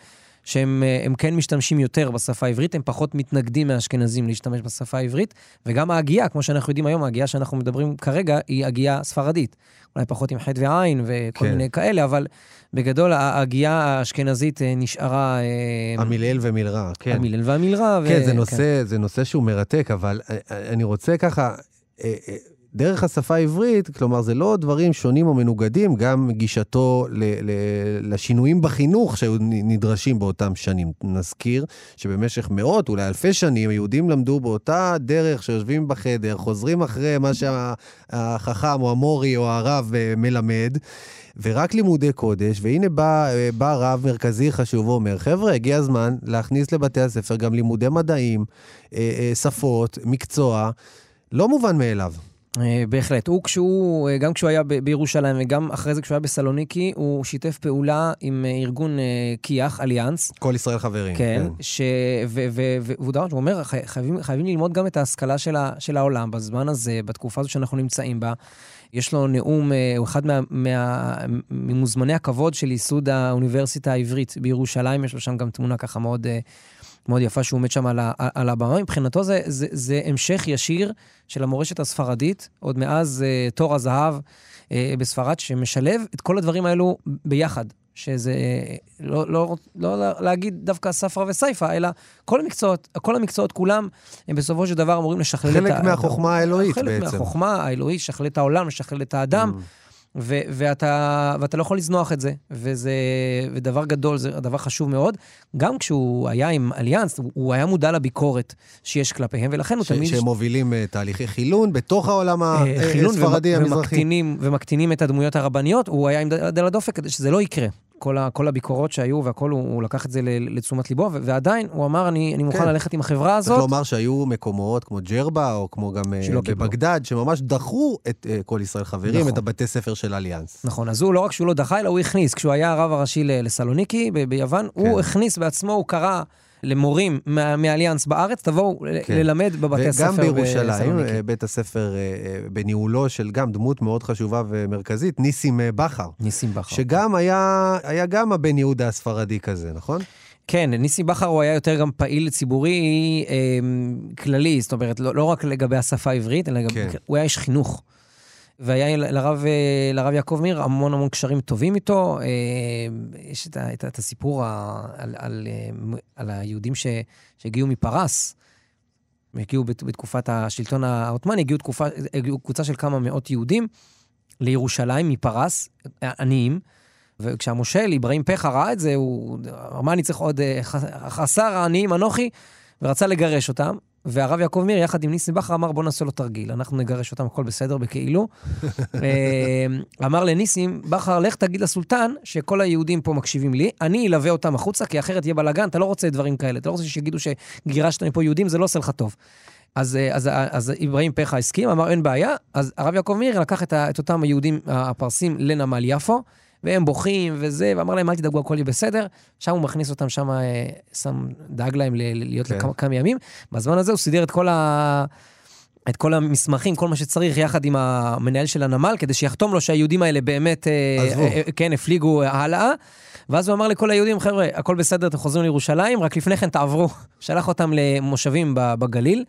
שהם 0.51 0.83
אה, 0.87 1.07
כן 1.19 1.35
משתמשים 1.35 1.81
יותר 1.81 2.11
בשפה 2.11 2.47
העברית, 2.47 2.75
הם 2.75 2.83
פחות 2.85 3.15
מתנגדים 3.15 3.67
מהאשכנזים 3.67 4.29
להשתמש 4.29 4.61
בשפה 4.61 4.99
העברית, 4.99 5.35
וגם 5.67 5.91
ההגייה, 5.91 6.29
כמו 6.29 6.43
שאנחנו 6.43 6.71
יודעים 6.71 6.87
היום, 6.87 7.03
ההגייה 7.03 7.27
שאנחנו 7.27 7.57
מדברים 7.57 7.97
כרגע 7.97 8.39
היא 8.49 8.67
הגייה 8.67 9.05
ספרדית. 9.05 9.57
אולי 9.97 10.07
פחות 10.07 10.31
עם 10.31 10.39
חטא 10.39 10.61
ועין 10.61 11.01
וכל 11.07 11.45
כן. 11.45 11.51
מיני 11.51 11.71
כאלה, 11.71 12.05
אבל 12.05 12.27
בגדול 12.75 13.13
ההגייה 13.13 13.73
האשכנזית 13.73 14.63
אה, 14.63 14.75
נשארה... 14.77 15.39
אה, 15.41 16.03
המילאל 16.03 16.39
ומילרע, 16.41 16.93
כן. 16.99 17.17
המילאל 17.17 17.43
והמילרע. 17.45 18.01
כן, 18.09 18.21
ו... 18.23 18.25
זה, 18.25 18.33
נושא, 18.33 18.57
כן. 18.57 18.87
זה 18.87 18.99
נושא 18.99 19.25
שהוא 19.25 19.43
מרתק, 19.43 19.91
אבל 19.91 20.21
אני 20.51 20.85
רוצה 20.85 21.17
ככה... 21.17 21.55
דרך 22.75 23.05
השפה 23.05 23.35
העברית, 23.35 23.97
כלומר, 23.97 24.23
זה 24.23 24.35
לא 24.35 24.57
דברים 24.57 24.93
שונים 24.93 25.27
או 25.27 25.35
מנוגדים, 25.35 25.95
גם 25.95 26.31
גישתו 26.31 27.07
ל, 27.11 27.25
ל, 27.25 27.51
לשינויים 28.13 28.61
בחינוך 28.61 29.19
שהיו 29.19 29.37
נדרשים 29.41 30.19
באותם 30.19 30.55
שנים. 30.55 30.93
נזכיר 31.05 31.65
שבמשך 31.97 32.51
מאות, 32.51 32.89
אולי 32.89 33.09
אלפי 33.09 33.33
שנים, 33.33 33.71
היהודים 33.71 34.11
למדו 34.11 34.41
באותה 34.41 34.97
דרך 35.01 35.43
שיושבים 35.43 35.89
בחדר, 35.89 36.37
חוזרים 36.37 36.83
אחרי 36.83 37.19
מה 37.19 37.31
שהחכם 37.35 38.83
או 38.83 38.91
המורי 38.91 39.37
או 39.37 39.47
הרב 39.47 39.93
אה, 39.95 40.15
מלמד. 40.17 40.79
ורק 41.43 41.75
לימודי 41.75 42.13
קודש, 42.13 42.59
והנה 42.63 42.89
בא, 42.89 43.29
אה, 43.29 43.49
בא 43.59 43.75
רב 43.75 44.07
מרכזי 44.07 44.53
חשוב 44.53 44.89
ואומר, 44.89 45.19
חבר'ה, 45.19 45.53
הגיע 45.53 45.77
הזמן 45.77 46.17
להכניס 46.23 46.73
לבתי 46.73 47.01
הספר 47.01 47.37
גם 47.37 47.55
לימודי 47.55 47.89
מדעים, 47.89 48.45
אה, 48.95 49.33
שפות, 49.35 49.99
מקצוע, 50.05 50.71
לא 51.33 51.49
מובן 51.49 51.79
מאליו. 51.79 52.13
אה, 52.59 52.85
בהחלט. 52.89 53.29
הוא 53.29 53.43
כשהוא, 53.43 54.09
אה, 54.09 54.19
גם 54.19 54.33
כשהוא 54.33 54.51
היה 54.51 54.63
בירושלים 54.63 55.37
וגם 55.41 55.73
אחרי 55.73 55.95
זה 55.95 56.03
כשהוא 56.03 56.15
היה 56.15 56.21
בסלוניקי, 56.21 56.93
הוא 56.97 57.25
שיתף 57.25 57.59
פעולה 57.59 58.13
עם 58.21 58.45
אה, 58.45 58.51
ארגון 58.51 58.99
קיאח, 59.43 59.81
אליאנס. 59.81 60.33
כל 60.39 60.53
ישראל 60.55 60.79
חברים. 60.79 61.17
כן. 61.17 61.43
כן. 61.47 61.63
ש... 61.63 61.81
ו... 62.29 62.47
ו... 62.51 62.63
והוא 62.81 63.13
דבר, 63.13 63.27
הוא 63.31 63.41
אומר, 63.41 63.63
חייבים, 63.65 64.23
חייבים 64.23 64.47
ללמוד 64.47 64.73
גם 64.73 64.87
את 64.87 64.97
ההשכלה 64.97 65.39
של, 65.39 65.57
ה... 65.57 65.73
של 65.79 65.97
העולם 65.97 66.31
בזמן 66.31 66.69
הזה, 66.69 67.01
בתקופה 67.05 67.41
הזאת 67.41 67.51
שאנחנו 67.51 67.77
נמצאים 67.77 68.21
בה. 68.21 68.33
יש 68.93 69.13
לו 69.13 69.27
נאום, 69.27 69.73
הוא 69.97 70.05
אחד 70.05 70.27
מה... 70.27 70.41
מה... 70.51 71.17
ממוזמני 71.51 72.15
הכבוד 72.15 72.55
של 72.55 72.71
ייסוד 72.71 73.09
האוניברסיטה 73.09 73.93
העברית 73.93 74.35
בירושלים, 74.41 75.05
יש 75.05 75.15
לו 75.15 75.21
שם 75.21 75.37
גם 75.37 75.51
תמונה 75.51 75.77
ככה 75.77 75.99
מאוד... 75.99 76.27
מאוד 77.09 77.23
יפה 77.23 77.43
שהוא 77.43 77.59
עומד 77.59 77.71
שם 77.71 77.87
על, 77.87 77.99
על 78.19 78.49
הבמה. 78.49 78.79
מבחינתו 78.79 79.25
זה, 79.25 79.41
זה, 79.47 79.67
זה 79.71 80.01
המשך 80.05 80.49
ישיר 80.49 80.93
של 81.29 81.43
המורשת 81.43 81.81
הספרדית, 81.81 82.49
עוד 82.59 82.79
מאז 82.79 83.25
uh, 83.25 83.51
תור 83.55 83.75
הזהב 83.75 84.15
uh, 84.17 84.73
בספרד, 84.99 85.41
שמשלב 85.41 86.01
את 86.15 86.21
כל 86.21 86.39
הדברים 86.39 86.67
האלו 86.67 86.97
ביחד. 87.25 87.65
שזה 87.95 88.35
לא, 89.01 89.33
לא, 89.33 89.57
לא 89.77 90.13
להגיד 90.21 90.55
דווקא 90.65 90.93
ספרא 90.93 91.25
וסייפא, 91.29 91.77
אלא 91.77 91.89
כל 92.25 92.41
המקצועות, 92.41 92.89
כל 93.03 93.17
המקצועות 93.17 93.53
כולם, 93.53 93.89
הם 94.29 94.37
בסופו 94.37 94.67
של 94.67 94.75
דבר 94.75 94.99
אמורים 94.99 95.21
לשכלל 95.21 95.51
את 95.51 95.57
ה... 95.57 95.75
חלק 95.75 95.85
מהחוכמה 95.85 96.37
האלוהית 96.37 96.75
חלק 96.75 96.85
בעצם. 96.85 97.07
חלק 97.07 97.13
מהחוכמה 97.13 97.55
האלוהית, 97.55 98.01
לשכלל 98.01 98.27
את 98.27 98.39
העולם, 98.39 98.67
לשכלל 98.67 99.03
את 99.03 99.15
האדם. 99.15 99.53
Mm. 99.57 99.80
ו- 100.17 100.41
ואתה, 100.49 101.37
ואתה 101.41 101.57
לא 101.57 101.63
יכול 101.63 101.77
לזנוח 101.77 102.13
את 102.13 102.21
זה, 102.21 102.33
וזה 102.51 102.93
ודבר 103.55 103.85
גדול, 103.85 104.19
זה 104.19 104.31
דבר 104.31 104.59
חשוב 104.59 104.91
מאוד. 104.91 105.17
גם 105.57 105.79
כשהוא 105.79 106.29
היה 106.29 106.49
עם 106.49 106.73
אליאנס, 106.77 107.19
הוא, 107.19 107.31
הוא 107.35 107.55
היה 107.55 107.67
מודע 107.67 107.93
לביקורת 107.93 108.55
שיש 108.85 109.13
כלפיהם, 109.13 109.51
ולכן 109.55 109.77
הוא 109.77 109.85
ש- 109.85 109.93
תמיד... 109.93 110.09
שהם 110.09 110.25
מובילים 110.25 110.73
uh, 110.73 110.93
תהליכי 110.93 111.27
חילון 111.27 111.73
בתוך 111.73 112.09
העולם 112.09 112.43
הספרדי 112.43 113.55
המזרחי. 113.57 113.77
ומקטינים, 113.79 114.37
ומקטינים 114.41 114.93
את 114.93 115.03
הדמויות 115.03 115.37
הרבניות, 115.37 115.89
הוא 115.89 116.09
היה 116.09 116.21
עם 116.21 116.29
יד 116.33 116.59
על 116.59 116.67
הדופק 116.67 116.97
כדי 116.97 117.11
שזה 117.11 117.31
לא 117.31 117.43
יקרה. 117.43 117.69
כל, 118.01 118.19
ה, 118.19 118.31
כל 118.31 118.49
הביקורות 118.49 118.93
שהיו 118.93 119.25
והכל, 119.25 119.51
הוא, 119.51 119.75
הוא 119.75 119.83
לקח 119.83 120.07
את 120.07 120.11
זה 120.11 120.21
לתשומת 120.25 120.91
ליבו, 120.91 121.11
ועדיין 121.13 121.67
הוא 121.73 121.87
אמר, 121.87 122.09
אני, 122.09 122.35
אני 122.35 122.43
מוכן 122.43 122.59
כן. 122.59 122.69
ללכת 122.69 122.93
עם 122.93 123.01
החברה 123.01 123.37
הזאת. 123.37 123.59
צריך 123.59 123.71
לומר 123.71 123.83
שהיו 123.83 124.27
מקומות 124.27 124.85
כמו 124.85 124.99
ג'רבה, 125.03 125.55
או 125.55 125.71
כמו 125.71 125.93
גם 125.93 126.15
אה, 126.15 126.41
בבגדד, 126.45 127.01
שממש 127.05 127.41
דחו 127.41 127.99
את 128.09 128.27
uh, 128.27 128.43
כל 128.43 128.61
ישראל 128.63 128.85
חברים, 128.85 129.21
נכון. 129.21 129.33
את 129.33 129.39
הבתי 129.39 129.67
ספר 129.67 129.95
של 129.95 130.15
אליאנס. 130.15 130.65
נכון, 130.65 130.89
אז 130.89 131.03
הוא 131.03 131.15
לא 131.15 131.21
רק 131.21 131.33
שהוא 131.33 131.47
לא 131.47 131.55
דחה, 131.55 131.81
אלא 131.81 131.89
הוא 131.89 131.99
הכניס. 131.99 132.35
כשהוא 132.35 132.53
היה 132.53 132.73
הרב 132.73 132.93
הראשי 132.93 133.25
לסלוניקי 133.25 134.11
ביוון, 134.29 134.69
כן. 134.75 134.81
הוא 134.81 135.01
הכניס 135.01 135.39
בעצמו, 135.39 135.73
הוא 135.73 135.85
קרא... 135.87 136.23
למורים 136.63 137.21
מאליאנס 137.59 138.07
בארץ, 138.07 138.43
תבואו 138.43 138.81
כן. 139.05 139.15
ללמד 139.15 139.53
בבתי 139.61 139.89
הספר 139.89 140.11
בסלוניקי. 140.13 140.31
וגם 140.31 140.35
בירושלים, 140.35 140.99
אה, 140.99 141.23
בית 141.23 141.43
הספר 141.43 141.95
בניהולו 142.53 143.09
של 143.09 143.31
גם 143.31 143.53
דמות 143.53 143.83
מאוד 143.83 144.03
חשובה 144.03 144.43
ומרכזית, 144.49 145.21
ניסים 145.21 145.61
בכר. 145.75 146.09
ניסים 146.21 146.55
בכר. 146.55 146.77
שגם 146.77 147.15
היה, 147.15 147.79
היה 147.83 148.07
גם 148.07 148.33
הבן 148.33 148.59
יהודה 148.59 148.89
הספרדי 148.89 149.41
כזה, 149.41 149.73
נכון? 149.75 150.01
כן, 150.47 150.71
ניסי 150.71 151.03
בכר 151.03 151.27
הוא 151.27 151.43
היה 151.43 151.55
יותר 151.55 151.81
גם 151.81 151.91
פעיל 151.97 152.31
ציבורי 152.31 153.25
אה, 153.29 153.35
כללי, 154.19 154.61
זאת 154.61 154.73
אומרת, 154.73 155.01
לא, 155.01 155.15
לא 155.15 155.25
רק 155.25 155.45
לגבי 155.45 155.77
השפה 155.77 156.11
העברית, 156.11 156.49
אלא 156.49 156.63
גם, 156.63 156.69
כן. 156.69 156.89
הוא 157.07 157.17
היה 157.17 157.25
איש 157.25 157.39
חינוך. 157.39 157.83
והיה 158.61 158.97
לרב, 158.97 159.45
אה, 159.47 159.91
לרב 159.95 160.13
יעקב 160.13 160.39
מיר 160.43 160.63
המון 160.63 160.95
המון 160.95 161.09
קשרים 161.09 161.41
טובים 161.41 161.75
איתו. 161.75 162.19
אה, 162.21 162.27
יש 163.23 163.47
את, 163.47 163.57
את, 163.57 163.85
את 163.85 163.99
הסיפור 163.99 164.45
ה, 164.45 164.83
על, 164.97 165.15
על, 165.19 165.49
אה, 165.51 165.99
על 166.17 166.31
היהודים 166.31 166.75
ש, 166.75 166.87
שהגיעו 167.39 167.67
מפרס. 167.69 168.35
הם 169.35 169.41
הגיעו 169.41 169.65
בת- 169.65 169.83
בתקופת 169.83 170.29
השלטון 170.29 170.85
העות'מאני, 170.85 171.41
הגיעו, 171.41 171.59
הגיעו 172.15 172.39
קבוצה 172.39 172.65
של 172.65 172.75
כמה 172.77 172.99
מאות 172.99 173.31
יהודים 173.31 173.67
לירושלים 174.41 175.09
מפרס, 175.09 175.69
עניים. 176.19 176.61
וכשהמושל, 177.23 177.93
אברהים 177.97 178.23
פחה, 178.25 178.49
ראה 178.49 178.73
את 178.73 178.81
זה, 178.81 178.95
הוא 178.95 179.39
אמר, 179.73 179.81
מה 179.81 179.93
אני 179.93 180.03
צריך 180.03 180.19
עוד 180.19 180.41
חסר 181.09 181.43
העניים 181.43 181.93
אנוכי, 181.93 182.31
ורצה 182.83 183.07
לגרש 183.07 183.49
אותם. 183.49 183.77
והרב 184.05 184.41
יעקב 184.41 184.63
מיר, 184.67 184.79
יחד 184.79 185.05
עם 185.05 185.11
ניסים 185.11 185.35
בכר, 185.35 185.55
אמר, 185.55 185.73
בוא 185.73 185.85
נעשה 185.85 186.05
לו 186.05 186.11
תרגיל, 186.11 186.53
אנחנו 186.53 186.77
נגרש 186.77 187.13
אותם, 187.13 187.27
הכל 187.27 187.43
בסדר, 187.43 187.79
בכאילו. 187.79 188.29
אה, 189.03 189.67
אמר 190.07 190.25
לניסים 190.25 190.83
בכר, 190.91 191.19
לך 191.19 191.35
תגיד 191.35 191.61
לסולטן 191.61 192.13
שכל 192.25 192.61
היהודים 192.61 193.01
פה 193.01 193.15
מקשיבים 193.15 193.55
לי, 193.55 193.71
אני 193.81 194.07
אלווה 194.07 194.31
אותם 194.31 194.55
החוצה, 194.55 194.87
כי 194.87 194.99
אחרת 194.99 195.25
יהיה 195.25 195.35
בלאגן, 195.35 195.69
אתה 195.69 195.79
לא 195.79 195.85
רוצה 195.85 196.11
דברים 196.11 196.37
כאלה, 196.37 196.59
אתה 196.59 196.69
לא 196.69 196.73
רוצה 196.73 196.85
שיגידו 196.85 197.19
שגירשת 197.19 198.03
מפה 198.03 198.25
יהודים, 198.25 198.49
זה 198.49 198.59
לא 198.59 198.65
עושה 198.65 198.79
לך 198.79 198.91
טוב. 198.91 199.17
אז, 199.75 199.97
אה, 199.97 200.15
אז, 200.17 200.31
אז 200.33 200.73
אברהים 200.85 201.13
פחה 201.13 201.39
הסכים, 201.39 201.69
אמר, 201.69 201.91
אין 201.91 202.03
בעיה. 202.03 202.35
אז 202.55 202.73
הרב 202.79 202.95
יעקב 202.95 203.17
מאיר 203.19 203.41
לקח 203.41 203.63
את, 203.63 203.73
ה- 203.73 203.91
את 203.91 203.99
אותם 203.99 204.23
היהודים 204.23 204.61
הפרסים 204.67 205.37
לנמל 205.39 205.85
יפו, 205.85 206.23
והם 206.65 206.85
בוכים 206.85 207.35
וזה, 207.37 207.73
ואמר 207.77 207.95
להם, 207.95 208.11
אל 208.11 208.17
תדאגו, 208.17 208.39
הכל 208.39 208.55
יהיה 208.55 208.65
בסדר. 208.65 209.07
שם 209.39 209.51
הוא 209.51 209.61
מכניס 209.61 209.91
אותם, 209.91 210.09
שם 210.09 210.31
אה, 210.31 210.67
שם, 210.93 211.29
דאג 211.51 211.77
להם 211.77 211.95
להיות 211.95 212.47
כן. 212.47 212.57
לכמה 212.57 212.75
כמה 212.75 212.95
ימים. 212.95 213.19
בזמן 213.53 213.79
הזה 213.79 213.93
הוא 213.93 213.99
סידר 213.99 214.23
את 214.23 214.31
כל 214.31 214.49
ה... 214.49 215.05
את 215.89 215.97
כל 215.97 216.15
המסמכים, 216.15 216.77
כל 216.77 216.89
מה 216.89 216.97
שצריך, 216.97 217.37
יחד 217.37 217.65
עם 217.65 217.77
המנהל 217.77 218.47
של 218.47 218.63
הנמל, 218.63 218.95
כדי 218.99 219.15
שיחתום 219.15 219.53
לו 219.53 219.61
שהיהודים 219.61 220.03
האלה 220.03 220.21
באמת, 220.21 220.67
אה, 220.67 221.07
עזבו. 221.07 221.23
אה, 221.23 221.43
אה, 221.47 221.53
כן, 221.57 221.73
הפליגו 221.73 222.23
הלאה. 222.23 222.73
ואז 223.31 223.49
הוא 223.49 223.55
אמר 223.55 223.69
לכל 223.69 223.91
היהודים, 223.91 224.21
חבר'ה, 224.21 224.47
הכל 224.55 224.75
בסדר, 224.75 225.07
אתם 225.07 225.19
חוזרים 225.19 225.43
לירושלים, 225.43 226.03
רק 226.03 226.17
לפני 226.17 226.37
כן 226.37 226.51
תעברו. 226.51 226.89
שלח 227.21 227.49
אותם 227.49 227.73
למושבים 227.75 228.55
בגליל, 228.55 229.25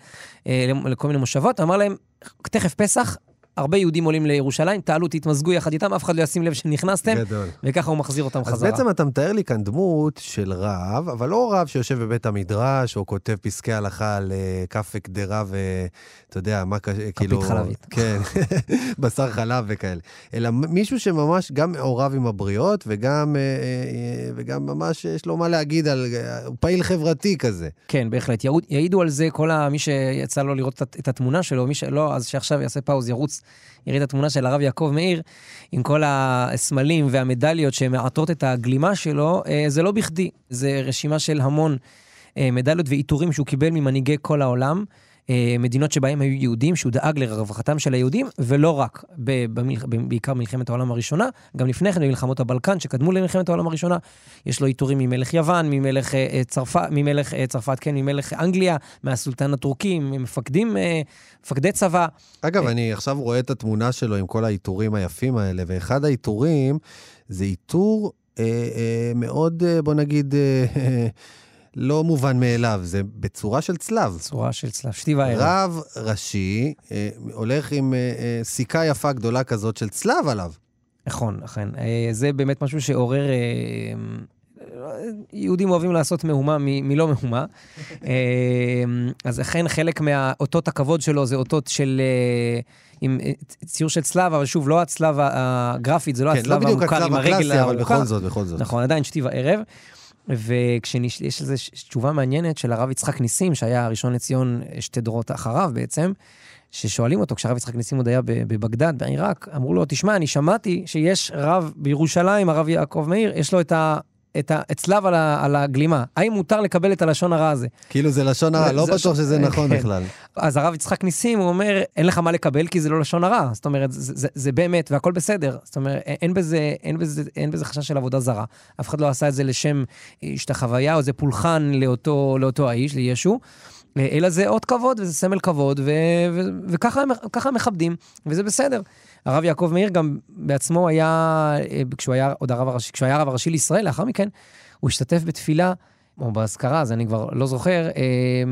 אה, 0.47 0.71
לכל 0.85 1.07
מיני 1.07 1.19
מושבות, 1.19 1.59
אמר 1.59 1.77
להם, 1.77 1.95
תכף 2.41 2.73
פסח, 2.73 3.17
הרבה 3.57 3.77
יהודים 3.77 4.03
עולים 4.03 4.25
לירושלים, 4.25 4.81
תעלו, 4.81 5.07
תתמזגו 5.07 5.53
יחד 5.53 5.73
איתם, 5.73 5.93
אף 5.93 6.03
אחד 6.03 6.15
לא 6.15 6.21
ישים 6.21 6.43
לב 6.43 6.53
שנכנסתם, 6.53 7.15
גדול. 7.15 7.47
וככה 7.63 7.89
הוא 7.89 7.97
מחזיר 7.97 8.23
אותם 8.23 8.39
אז 8.39 8.47
חזרה. 8.47 8.71
בעצם 8.71 8.89
אתה 8.89 9.05
מתאר 9.05 9.31
לי 9.31 9.43
כאן 9.43 9.63
דמות 9.63 10.19
של 10.23 10.53
רב, 10.53 11.09
אבל 11.09 11.29
לא 11.29 11.53
רב 11.53 11.67
שיושב 11.67 11.99
בבית 11.99 12.25
המדרש, 12.25 12.97
או 12.97 13.05
כותב 13.05 13.35
פסקי 13.41 13.73
הלכה 13.73 14.17
על 14.17 14.31
אה, 14.31 14.63
כף 14.69 14.95
קדרה 15.03 15.43
ואתה 15.47 16.37
יודע, 16.37 16.65
מה 16.65 16.79
קשה, 16.79 17.11
כאילו... 17.11 17.41
חלבית. 17.41 17.85
כן, 17.89 18.17
בשר 18.99 19.31
חלב 19.31 19.65
וכאלה. 19.67 19.99
אלא 20.33 20.49
מישהו 20.51 20.99
שממש 20.99 21.51
גם 21.51 21.71
מעורב 21.71 22.15
עם 22.15 22.27
הבריות, 22.27 22.83
וגם, 22.87 23.35
אה, 23.35 23.41
אה, 23.41 24.31
וגם 24.35 24.65
ממש 24.65 25.05
יש 25.05 25.25
לו 25.25 25.37
מה 25.37 25.47
להגיד 25.47 25.87
על... 25.87 26.05
אה, 26.13 26.45
הוא 26.45 26.55
פעיל 26.59 26.83
חברתי 26.83 27.37
כזה. 27.37 27.69
כן, 27.87 28.09
בהחלט. 28.09 28.43
יעידו 28.69 29.01
על 29.01 29.09
זה 29.09 29.27
כל 29.31 29.51
ה... 29.51 29.69
מי 29.69 29.79
שיצא 29.79 30.41
לו 30.41 30.55
לראות 30.55 30.81
את 30.81 31.07
התמונה 31.07 31.43
שלו, 31.43 31.67
מי 31.67 31.75
שלא, 31.75 32.15
אז 32.15 32.25
שעכשיו 32.25 32.61
יעשה 32.61 32.81
פאוז, 32.81 33.09
ירוץ, 33.09 33.40
יראה 33.87 33.97
את 33.97 34.03
התמונה 34.03 34.29
של 34.29 34.45
הרב 34.45 34.61
יעקב 34.61 34.91
מאיר, 34.93 35.21
עם 35.71 35.83
כל 35.83 36.01
הסמלים 36.05 37.07
והמדליות 37.09 37.73
שמעטות 37.73 38.31
את 38.31 38.43
הגלימה 38.43 38.95
שלו, 38.95 39.43
אה, 39.47 39.65
זה 39.67 39.83
לא 39.83 39.91
בכדי. 39.91 40.29
זה 40.49 40.81
רשימה 40.85 41.19
של 41.19 41.41
המון 41.41 41.77
אה, 42.37 42.51
מדליות 42.51 42.89
ועיטורים 42.89 43.31
שהוא 43.33 43.45
קיבל 43.45 43.69
ממנהיגי 43.69 44.15
כל 44.21 44.41
העולם. 44.41 44.83
אה, 45.29 45.55
מדינות 45.59 45.91
שבהם 45.91 46.21
היו 46.21 46.31
יהודים, 46.31 46.75
שהוא 46.75 46.91
דאג 46.91 47.19
לרווחתם 47.19 47.79
של 47.79 47.93
היהודים, 47.93 48.27
ולא 48.39 48.69
רק, 48.69 49.03
במלח... 49.17 49.85
בעיקר 49.85 50.33
במלחמת 50.33 50.69
העולם 50.69 50.91
הראשונה, 50.91 51.29
גם 51.57 51.67
לפני 51.67 51.93
כן 51.93 52.01
במלחמות 52.01 52.39
הבלקן 52.39 52.79
שקדמו 52.79 53.11
למלחמת 53.11 53.49
העולם 53.49 53.67
הראשונה, 53.67 53.97
יש 54.45 54.59
לו 54.59 54.67
עיטורים 54.67 54.97
ממלך 54.97 55.33
יוון, 55.33 55.69
ממלך 55.69 56.15
אה, 56.15 56.27
אה, 56.31 56.41
צרפת, 56.47 56.87
ממלך 56.91 57.33
אה, 57.33 57.47
צרפת, 57.47 57.77
כן, 57.81 57.95
ממלך 57.95 58.33
אנגליה, 58.33 58.77
מהסולטן 59.03 59.53
הטורקי, 59.53 59.99
ממפקדים, 59.99 60.77
אה, 60.77 61.01
מפקדי 61.43 61.71
צבא. 61.71 62.07
אגב, 62.41 62.67
אני 62.67 62.93
עכשיו 62.93 63.21
רואה 63.21 63.39
את 63.39 63.49
התמונה 63.49 63.91
שלו 63.91 64.15
עם 64.15 64.27
כל 64.27 64.45
העיטורים 64.45 64.95
היפים 64.95 65.37
האלה, 65.37 65.63
ואחד 65.67 66.05
העיטורים 66.05 66.79
זה 67.29 67.43
עיטור 67.43 68.11
אה, 68.39 68.45
אה, 68.45 69.11
מאוד, 69.15 69.63
אה, 69.63 69.81
בוא 69.81 69.93
נגיד, 69.93 70.35
אה, 70.35 70.65
לא 71.75 72.03
מובן 72.03 72.39
מאליו, 72.39 72.79
זה 72.83 73.01
בצורה 73.03 73.61
של 73.61 73.77
צלב. 73.77 74.17
צורה 74.19 74.51
של 74.53 74.69
צלב, 74.71 74.91
שתי 74.91 75.15
וערב. 75.15 75.37
רב 75.39 75.81
ראשי 75.95 76.73
אה, 76.91 77.09
הולך 77.33 77.71
עם 77.71 77.93
אה, 77.93 77.97
אה, 77.99 78.39
סיכה 78.43 78.85
יפה 78.85 79.11
גדולה 79.13 79.43
כזאת 79.43 79.77
של 79.77 79.89
צלב 79.89 80.27
עליו. 80.27 80.51
נכון, 81.07 81.39
אכן. 81.45 81.69
אה, 81.77 82.09
זה 82.11 82.33
באמת 82.33 82.61
משהו 82.63 82.81
שעורר... 82.81 83.29
אה, 83.29 83.93
יהודים 85.33 85.69
אוהבים 85.69 85.91
לעשות 85.91 86.23
מהומה 86.23 86.57
מ- 86.57 86.87
מלא 86.87 87.07
מהומה. 87.07 87.45
אה, 88.05 88.83
אז 89.25 89.41
אכן 89.41 89.67
חלק 89.67 90.01
מאותות 90.01 90.67
הכבוד 90.67 91.01
שלו 91.01 91.25
זה 91.25 91.35
אותות 91.35 91.67
של... 91.67 92.01
אה, 92.03 92.59
עם 93.01 93.17
אה, 93.23 93.31
ציור 93.65 93.89
של 93.89 94.01
צלב, 94.01 94.33
אבל 94.33 94.45
שוב, 94.45 94.69
לא 94.69 94.81
הצלב 94.81 95.15
הגרפית, 95.19 96.15
זה 96.15 96.23
לא 96.25 96.29
כן, 96.29 96.35
לא 96.35 96.41
הצלב 96.41 96.63
בדיוק 96.63 96.81
המוכר 96.81 96.95
הצלב 96.95 97.07
עם 97.07 97.13
הרגל 97.13 97.33
הקלאסי, 97.33 97.61
אבל 97.61 97.75
הארוכה. 97.75 97.95
בכל 97.95 98.05
זאת, 98.05 98.23
בכל 98.23 98.45
זאת. 98.45 98.61
נכון, 98.61 98.83
עדיין 98.83 99.03
שתי 99.03 99.21
וערב. 99.21 99.59
ויש 100.27 101.41
לזה 101.41 101.55
תשובה 101.73 102.11
מעניינת 102.11 102.57
של 102.57 102.73
הרב 102.73 102.89
יצחק 102.89 103.21
ניסים, 103.21 103.55
שהיה 103.55 103.85
הראשון 103.85 104.13
לציון 104.13 104.61
אה, 104.61 104.81
שתי 104.81 105.01
דורות 105.01 105.31
אחריו 105.31 105.71
בעצם, 105.73 106.11
ששואלים 106.71 107.19
אותו, 107.19 107.35
כשהרב 107.35 107.57
יצחק 107.57 107.75
ניסים 107.75 107.97
עוד 107.97 108.07
היה 108.07 108.21
בבגדד, 108.25 108.93
בעיראק, 108.97 109.47
אמרו 109.55 109.73
לו, 109.73 109.85
תשמע, 109.87 110.15
אני 110.15 110.27
שמעתי 110.27 110.83
שיש 110.85 111.31
רב 111.35 111.73
בירושלים, 111.75 112.49
הרב 112.49 112.69
יעקב 112.69 113.05
מאיר, 113.09 113.31
יש 113.35 113.53
לו 113.53 113.61
את 113.61 113.71
ה... 113.71 113.99
את 114.39 114.51
הצלב 114.69 115.05
על, 115.05 115.13
ה- 115.13 115.45
על 115.45 115.55
הגלימה, 115.55 116.03
האם 116.17 116.31
מותר 116.33 116.61
לקבל 116.61 116.91
את 116.91 117.01
הלשון 117.01 117.33
הרע 117.33 117.49
הזה? 117.49 117.67
כאילו 117.89 118.09
זה 118.09 118.23
לשון 118.23 118.55
הרע, 118.55 118.67
זה- 118.67 118.73
לא 118.73 118.85
זה 118.85 118.91
בטוח 118.91 119.15
שזה 119.15 119.39
נכון 119.39 119.69
כן. 119.69 119.77
בכלל. 119.77 120.03
אז 120.35 120.57
הרב 120.57 120.73
יצחק 120.73 121.03
ניסים, 121.03 121.39
הוא 121.39 121.47
אומר, 121.47 121.81
אין 121.97 122.05
לך 122.05 122.17
מה 122.17 122.31
לקבל 122.31 122.67
כי 122.67 122.81
זה 122.81 122.89
לא 122.89 122.99
לשון 122.99 123.23
הרע. 123.23 123.49
זאת 123.53 123.65
אומרת, 123.65 123.91
זה, 123.91 124.13
זה, 124.15 124.27
זה 124.35 124.51
באמת, 124.51 124.91
והכל 124.91 125.11
בסדר. 125.11 125.57
זאת 125.63 125.75
אומרת, 125.75 126.01
אין 126.05 126.33
בזה, 126.33 126.57
אין, 126.83 126.97
בזה, 126.97 127.23
אין 127.35 127.51
בזה 127.51 127.65
חשש 127.65 127.87
של 127.87 127.97
עבודה 127.97 128.19
זרה. 128.19 128.45
אף 128.81 128.89
אחד 128.89 129.01
לא 129.01 129.07
עשה 129.09 129.27
את 129.27 129.33
זה 129.33 129.43
לשם 129.43 129.83
השתחוויה 130.23 130.93
או 130.93 130.99
איזה 130.99 131.13
פולחן 131.13 131.71
לאותו, 131.75 132.37
לאותו 132.39 132.69
האיש, 132.69 132.93
לישו. 132.95 133.39
אלא 133.97 134.29
זה 134.29 134.47
אות 134.47 134.65
כבוד 134.65 134.99
וזה 134.99 135.13
סמל 135.13 135.39
כבוד, 135.39 135.79
ו- 135.79 135.91
ו- 136.33 136.41
וככה 136.67 137.01
הם- 137.01 137.09
מכבדים, 137.55 137.95
וזה 138.25 138.43
בסדר. 138.43 138.81
הרב 139.25 139.43
יעקב 139.43 139.69
מאיר 139.73 139.89
גם 139.89 140.17
בעצמו 140.29 140.87
היה, 140.87 141.07
אה, 141.71 141.81
כשהוא 141.97 142.13
היה 142.13 142.33
עוד 142.39 142.51
הרב 142.51 142.67
הראשי, 142.67 142.91
כשהוא 142.91 143.05
היה 143.05 143.15
הרב 143.15 143.27
הראשי 143.27 143.49
לישראל, 143.49 143.85
לאחר 143.85 144.05
מכן, 144.05 144.27
הוא 144.79 144.89
השתתף 144.89 145.23
בתפילה, 145.23 145.73
או 146.19 146.31
באזכרה, 146.31 146.81
אז 146.81 146.91
אני 146.91 147.07
כבר 147.07 147.29
לא 147.31 147.45
זוכר, 147.45 147.89
אה, 147.97 148.43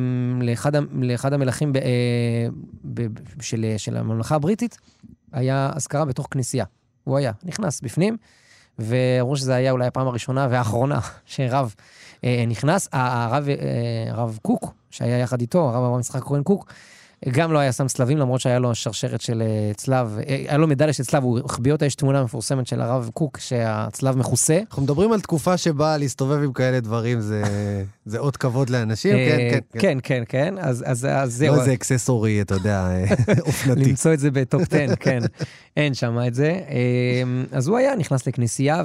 לאחד, 0.41 0.71
לאחד 0.91 1.33
המלכים 1.33 1.73
אה, 1.75 1.81
ב, 2.83 3.01
ב, 3.01 3.41
של, 3.41 3.73
של 3.77 3.97
הממלכה 3.97 4.35
הבריטית, 4.35 4.77
היה 5.31 5.69
אזכרה 5.75 6.05
בתוך 6.05 6.27
כנסייה. 6.31 6.65
הוא 7.03 7.17
היה, 7.17 7.31
נכנס 7.43 7.81
בפנים, 7.81 8.17
ואמרו 8.79 9.37
שזה 9.37 9.55
היה 9.55 9.71
אולי 9.71 9.87
הפעם 9.87 10.07
הראשונה 10.07 10.47
והאחרונה 10.51 10.99
שרב 11.25 11.75
נכנס. 12.47 12.89
הרב, 12.91 13.47
הרב 14.09 14.39
קוק, 14.41 14.73
שהיה 14.89 15.17
יחד 15.17 15.41
איתו, 15.41 15.69
הרב 15.69 15.83
אברהם 15.83 15.99
יצחק 15.99 16.21
כהן 16.23 16.43
קוק, 16.43 16.73
גם 17.31 17.51
לא 17.51 17.59
היה 17.59 17.71
שם 17.71 17.87
צלבים, 17.87 18.17
למרות 18.17 18.41
שהיה 18.41 18.59
לו 18.59 18.75
שרשרת 18.75 19.21
של 19.21 19.41
אה, 19.41 19.71
צלב, 19.75 20.17
אה, 20.17 20.35
היה 20.47 20.57
לו 20.57 20.67
מדליה 20.67 20.93
של 20.93 21.03
צלב, 21.03 21.23
הוא 21.23 21.39
החביא 21.45 21.71
אותה, 21.71 21.85
יש 21.85 21.95
תמונה 21.95 22.23
מפורסמת 22.23 22.67
של 22.67 22.81
הרב 22.81 23.09
קוק, 23.13 23.37
שהצלב 23.39 24.17
מכוסה. 24.17 24.59
אנחנו 24.69 24.83
מדברים 24.83 25.11
על 25.11 25.21
תקופה 25.21 25.57
שבה 25.57 25.97
להסתובב 25.97 26.43
עם 26.43 26.53
כאלה 26.53 26.79
דברים 26.79 27.21
זה, 27.21 27.43
זה 28.05 28.17
אות 28.19 28.37
כבוד 28.37 28.69
לאנשים, 28.69 29.11
כן, 29.13 29.37
אה, 29.39 29.49
כן, 29.51 29.59
כן. 29.71 29.79
כן, 29.79 29.97
כן, 30.03 30.23
כן, 30.29 30.55
אז, 30.59 30.83
אז, 30.87 31.07
אז 31.11 31.33
זהו. 31.33 31.55
לא 31.55 31.59
איזה 31.59 31.73
אקססורי, 31.73 32.41
אתה 32.41 32.53
יודע, 32.55 32.89
אופנתי. 33.47 33.83
למצוא 33.89 34.13
את 34.13 34.19
זה 34.19 34.31
בטופ 34.31 34.61
10, 34.73 34.95
כן. 34.99 35.19
אין 35.77 35.93
שם 35.93 36.17
את 36.27 36.33
זה. 36.35 36.59
אמ, 37.23 37.45
אז 37.51 37.67
הוא 37.67 37.77
היה, 37.77 37.95
נכנס 37.95 38.27
לכנסייה 38.27 38.83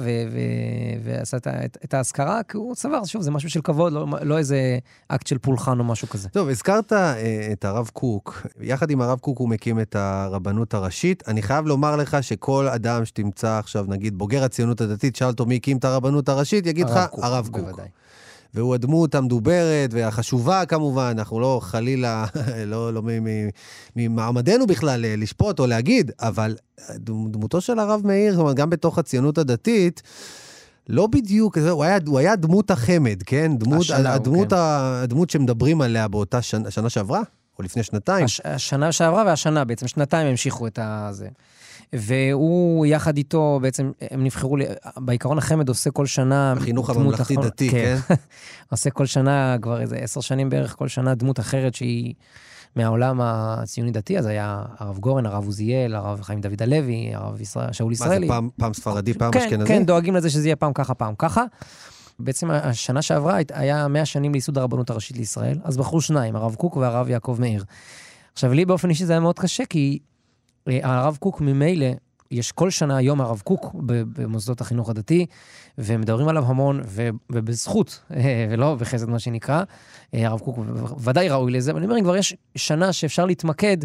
ועשה 1.03 1.37
את 1.37 1.47
ה- 1.47 1.65
את 1.65 1.77
את 1.85 1.93
האזכרה, 1.93 2.41
כי 2.49 2.57
הוא 2.57 2.75
סבר, 2.75 3.05
שוב, 3.05 3.21
זה 3.21 3.31
משהו 3.31 3.49
של 3.49 3.61
כבוד, 3.61 3.93
לא, 3.93 4.05
לא 4.21 4.37
איזה 4.37 4.77
אקט 5.07 5.27
של 5.27 5.37
פולחן 5.37 5.79
או 5.79 5.83
משהו 5.83 6.09
כזה. 6.09 6.29
טוב, 6.29 6.49
הזכרת 6.49 6.93
את 7.53 7.65
הרב 7.65 7.89
קוק. 7.93 8.24
יחד 8.61 8.89
עם 8.91 9.01
הרב 9.01 9.19
קוק 9.19 9.37
הוא 9.37 9.49
מקים 9.49 9.79
את 9.79 9.95
הרבנות 9.95 10.73
הראשית. 10.73 11.23
אני 11.27 11.41
חייב 11.41 11.67
לומר 11.67 11.95
לך 11.95 12.17
שכל 12.21 12.67
אדם 12.67 13.05
שתמצא 13.05 13.57
עכשיו, 13.59 13.85
נגיד, 13.87 14.17
בוגר 14.17 14.43
הציונות 14.43 14.81
הדתית, 14.81 15.15
שאל 15.15 15.27
אותו 15.27 15.45
מי 15.45 15.55
הקים 15.55 15.77
את 15.77 15.85
הרבנות 15.85 16.29
הראשית, 16.29 16.67
יגיד 16.67 16.89
לך, 16.89 16.99
הרב 17.21 17.49
קוק. 17.51 17.63
בוודאי. 17.63 17.87
והוא 18.53 18.73
הדמות 18.75 19.15
המדוברת 19.15 19.89
והחשובה 19.93 20.65
כמובן, 20.65 21.15
אנחנו 21.17 21.39
לא 21.39 21.59
חלילה, 21.63 22.25
לא, 22.71 22.93
לא 22.93 23.01
ממעמדנו 23.95 24.67
בכלל 24.67 25.05
אה, 25.05 25.15
לשפוט 25.15 25.59
או 25.59 25.67
להגיד, 25.67 26.11
אבל 26.19 26.55
דמ- 26.91 27.29
דמותו 27.31 27.61
של 27.61 27.79
הרב 27.79 28.01
מאיר, 28.05 28.33
זאת 28.33 28.41
אומרת, 28.41 28.55
גם 28.55 28.69
בתוך 28.69 28.97
הציונות 28.97 29.37
הדתית, 29.37 30.01
לא 30.89 31.07
בדיוק, 31.07 31.57
הוא 31.57 31.83
היה, 31.83 31.97
הוא 32.07 32.19
היה 32.19 32.35
דמות 32.35 32.71
החמד, 32.71 33.23
כן? 33.25 33.57
דמות, 33.57 33.81
השנה 33.81 34.13
הדמות, 34.13 34.49
כן. 34.49 34.55
הדמות 34.59 35.29
שמדברים 35.29 35.81
עליה 35.81 36.07
באותה 36.07 36.41
שנה, 36.41 36.71
שנה 36.71 36.89
שעברה, 36.89 37.21
או 37.59 37.63
לפני 37.63 37.83
שנתיים. 37.83 38.25
הש, 38.25 38.41
השנה 38.43 38.91
שעברה 38.91 39.23
והשנה, 39.25 39.65
בעצם 39.65 39.87
שנתיים 39.87 40.27
המשיכו 40.27 40.67
את 40.67 40.79
הזה. 40.81 41.27
והוא, 41.93 42.85
יחד 42.85 43.17
איתו, 43.17 43.59
בעצם, 43.61 43.91
הם 44.11 44.23
נבחרו, 44.23 44.57
בעיקרון 44.97 45.37
החמד 45.37 45.69
עושה 45.69 45.91
כל 45.91 46.05
שנה... 46.05 46.53
החינוך 46.57 46.89
הממלכתי-דתי, 46.89 47.67
אחרונה- 47.67 48.01
כן? 48.01 48.13
עושה 48.71 48.89
כל 48.89 49.05
שנה, 49.05 49.55
כבר 49.61 49.81
איזה 49.81 49.95
עשר 49.95 50.21
שנים 50.21 50.49
בערך, 50.49 50.75
כל 50.77 50.87
שנה 50.87 51.15
דמות 51.15 51.39
אחרת 51.39 51.75
שהיא 51.75 52.13
מהעולם 52.75 53.19
הציוני-דתי, 53.21 54.19
אז 54.19 54.25
היה 54.25 54.63
הרב 54.77 54.97
גורן, 54.97 55.25
הרב 55.25 55.45
עוזיאל, 55.45 55.95
הרב 55.95 56.21
חיים 56.21 56.41
דוד 56.41 56.61
הלוי, 56.61 57.11
הרב 57.13 57.41
ישראל, 57.41 57.71
שאול 57.73 57.89
מה 57.89 57.95
זה, 57.95 58.05
ישראלי. 58.05 58.27
פעם, 58.27 58.49
פעם 58.57 58.73
ספרדי, 58.73 59.13
פעם 59.13 59.31
כן, 59.31 59.39
אשכנזי? 59.39 59.67
כן, 59.67 59.85
דואגים 59.85 60.15
לזה 60.15 60.29
שזה 60.29 60.47
יהיה 60.47 60.55
פעם 60.55 60.73
ככה, 60.73 60.93
פעם 60.93 61.13
ככה. 61.17 61.43
בעצם 62.19 62.51
השנה 62.51 63.01
שעברה 63.01 63.37
היה 63.53 63.87
100 63.87 64.05
שנים 64.05 64.31
לייסוד 64.31 64.57
הרבנות 64.57 64.89
הראשית 64.89 65.17
לישראל, 65.17 65.57
אז 65.63 65.77
בחרו 65.77 66.01
שניים, 66.01 66.35
הרב 66.35 66.55
קוק 66.55 66.75
והרב 66.75 67.09
יעקב 67.09 67.37
מאיר. 67.39 67.63
עכשיו, 68.33 68.53
לי 68.53 68.65
באופן 68.65 68.89
אישי 68.89 69.05
זה 69.05 69.13
היה 69.13 69.19
מאוד 69.19 69.39
קשה, 69.39 69.65
כי 69.65 69.99
אה, 70.67 70.79
הרב 70.83 71.17
קוק 71.19 71.41
ממילא, 71.41 71.87
יש 72.31 72.51
כל 72.51 72.69
שנה 72.69 73.01
יום 73.01 73.21
הרב 73.21 73.41
קוק 73.43 73.71
במוסדות 73.85 74.61
החינוך 74.61 74.89
הדתי, 74.89 75.25
ומדברים 75.77 76.27
עליו 76.27 76.45
המון, 76.45 76.81
ובזכות, 77.29 77.99
אה, 78.11 78.47
ולא 78.51 78.75
בחסד 78.75 79.09
מה 79.09 79.19
שנקרא. 79.19 79.63
אה, 80.13 80.27
הרב 80.27 80.39
קוק 80.39 80.59
ודאי 80.99 81.29
ראוי 81.29 81.51
לזה, 81.51 81.71
אבל 81.71 81.79
אני 81.79 81.85
אומר, 81.85 81.97
אם 81.97 82.03
כבר 82.03 82.17
יש 82.17 82.35
שנה 82.55 82.93
שאפשר 82.93 83.25
להתמקד 83.25 83.77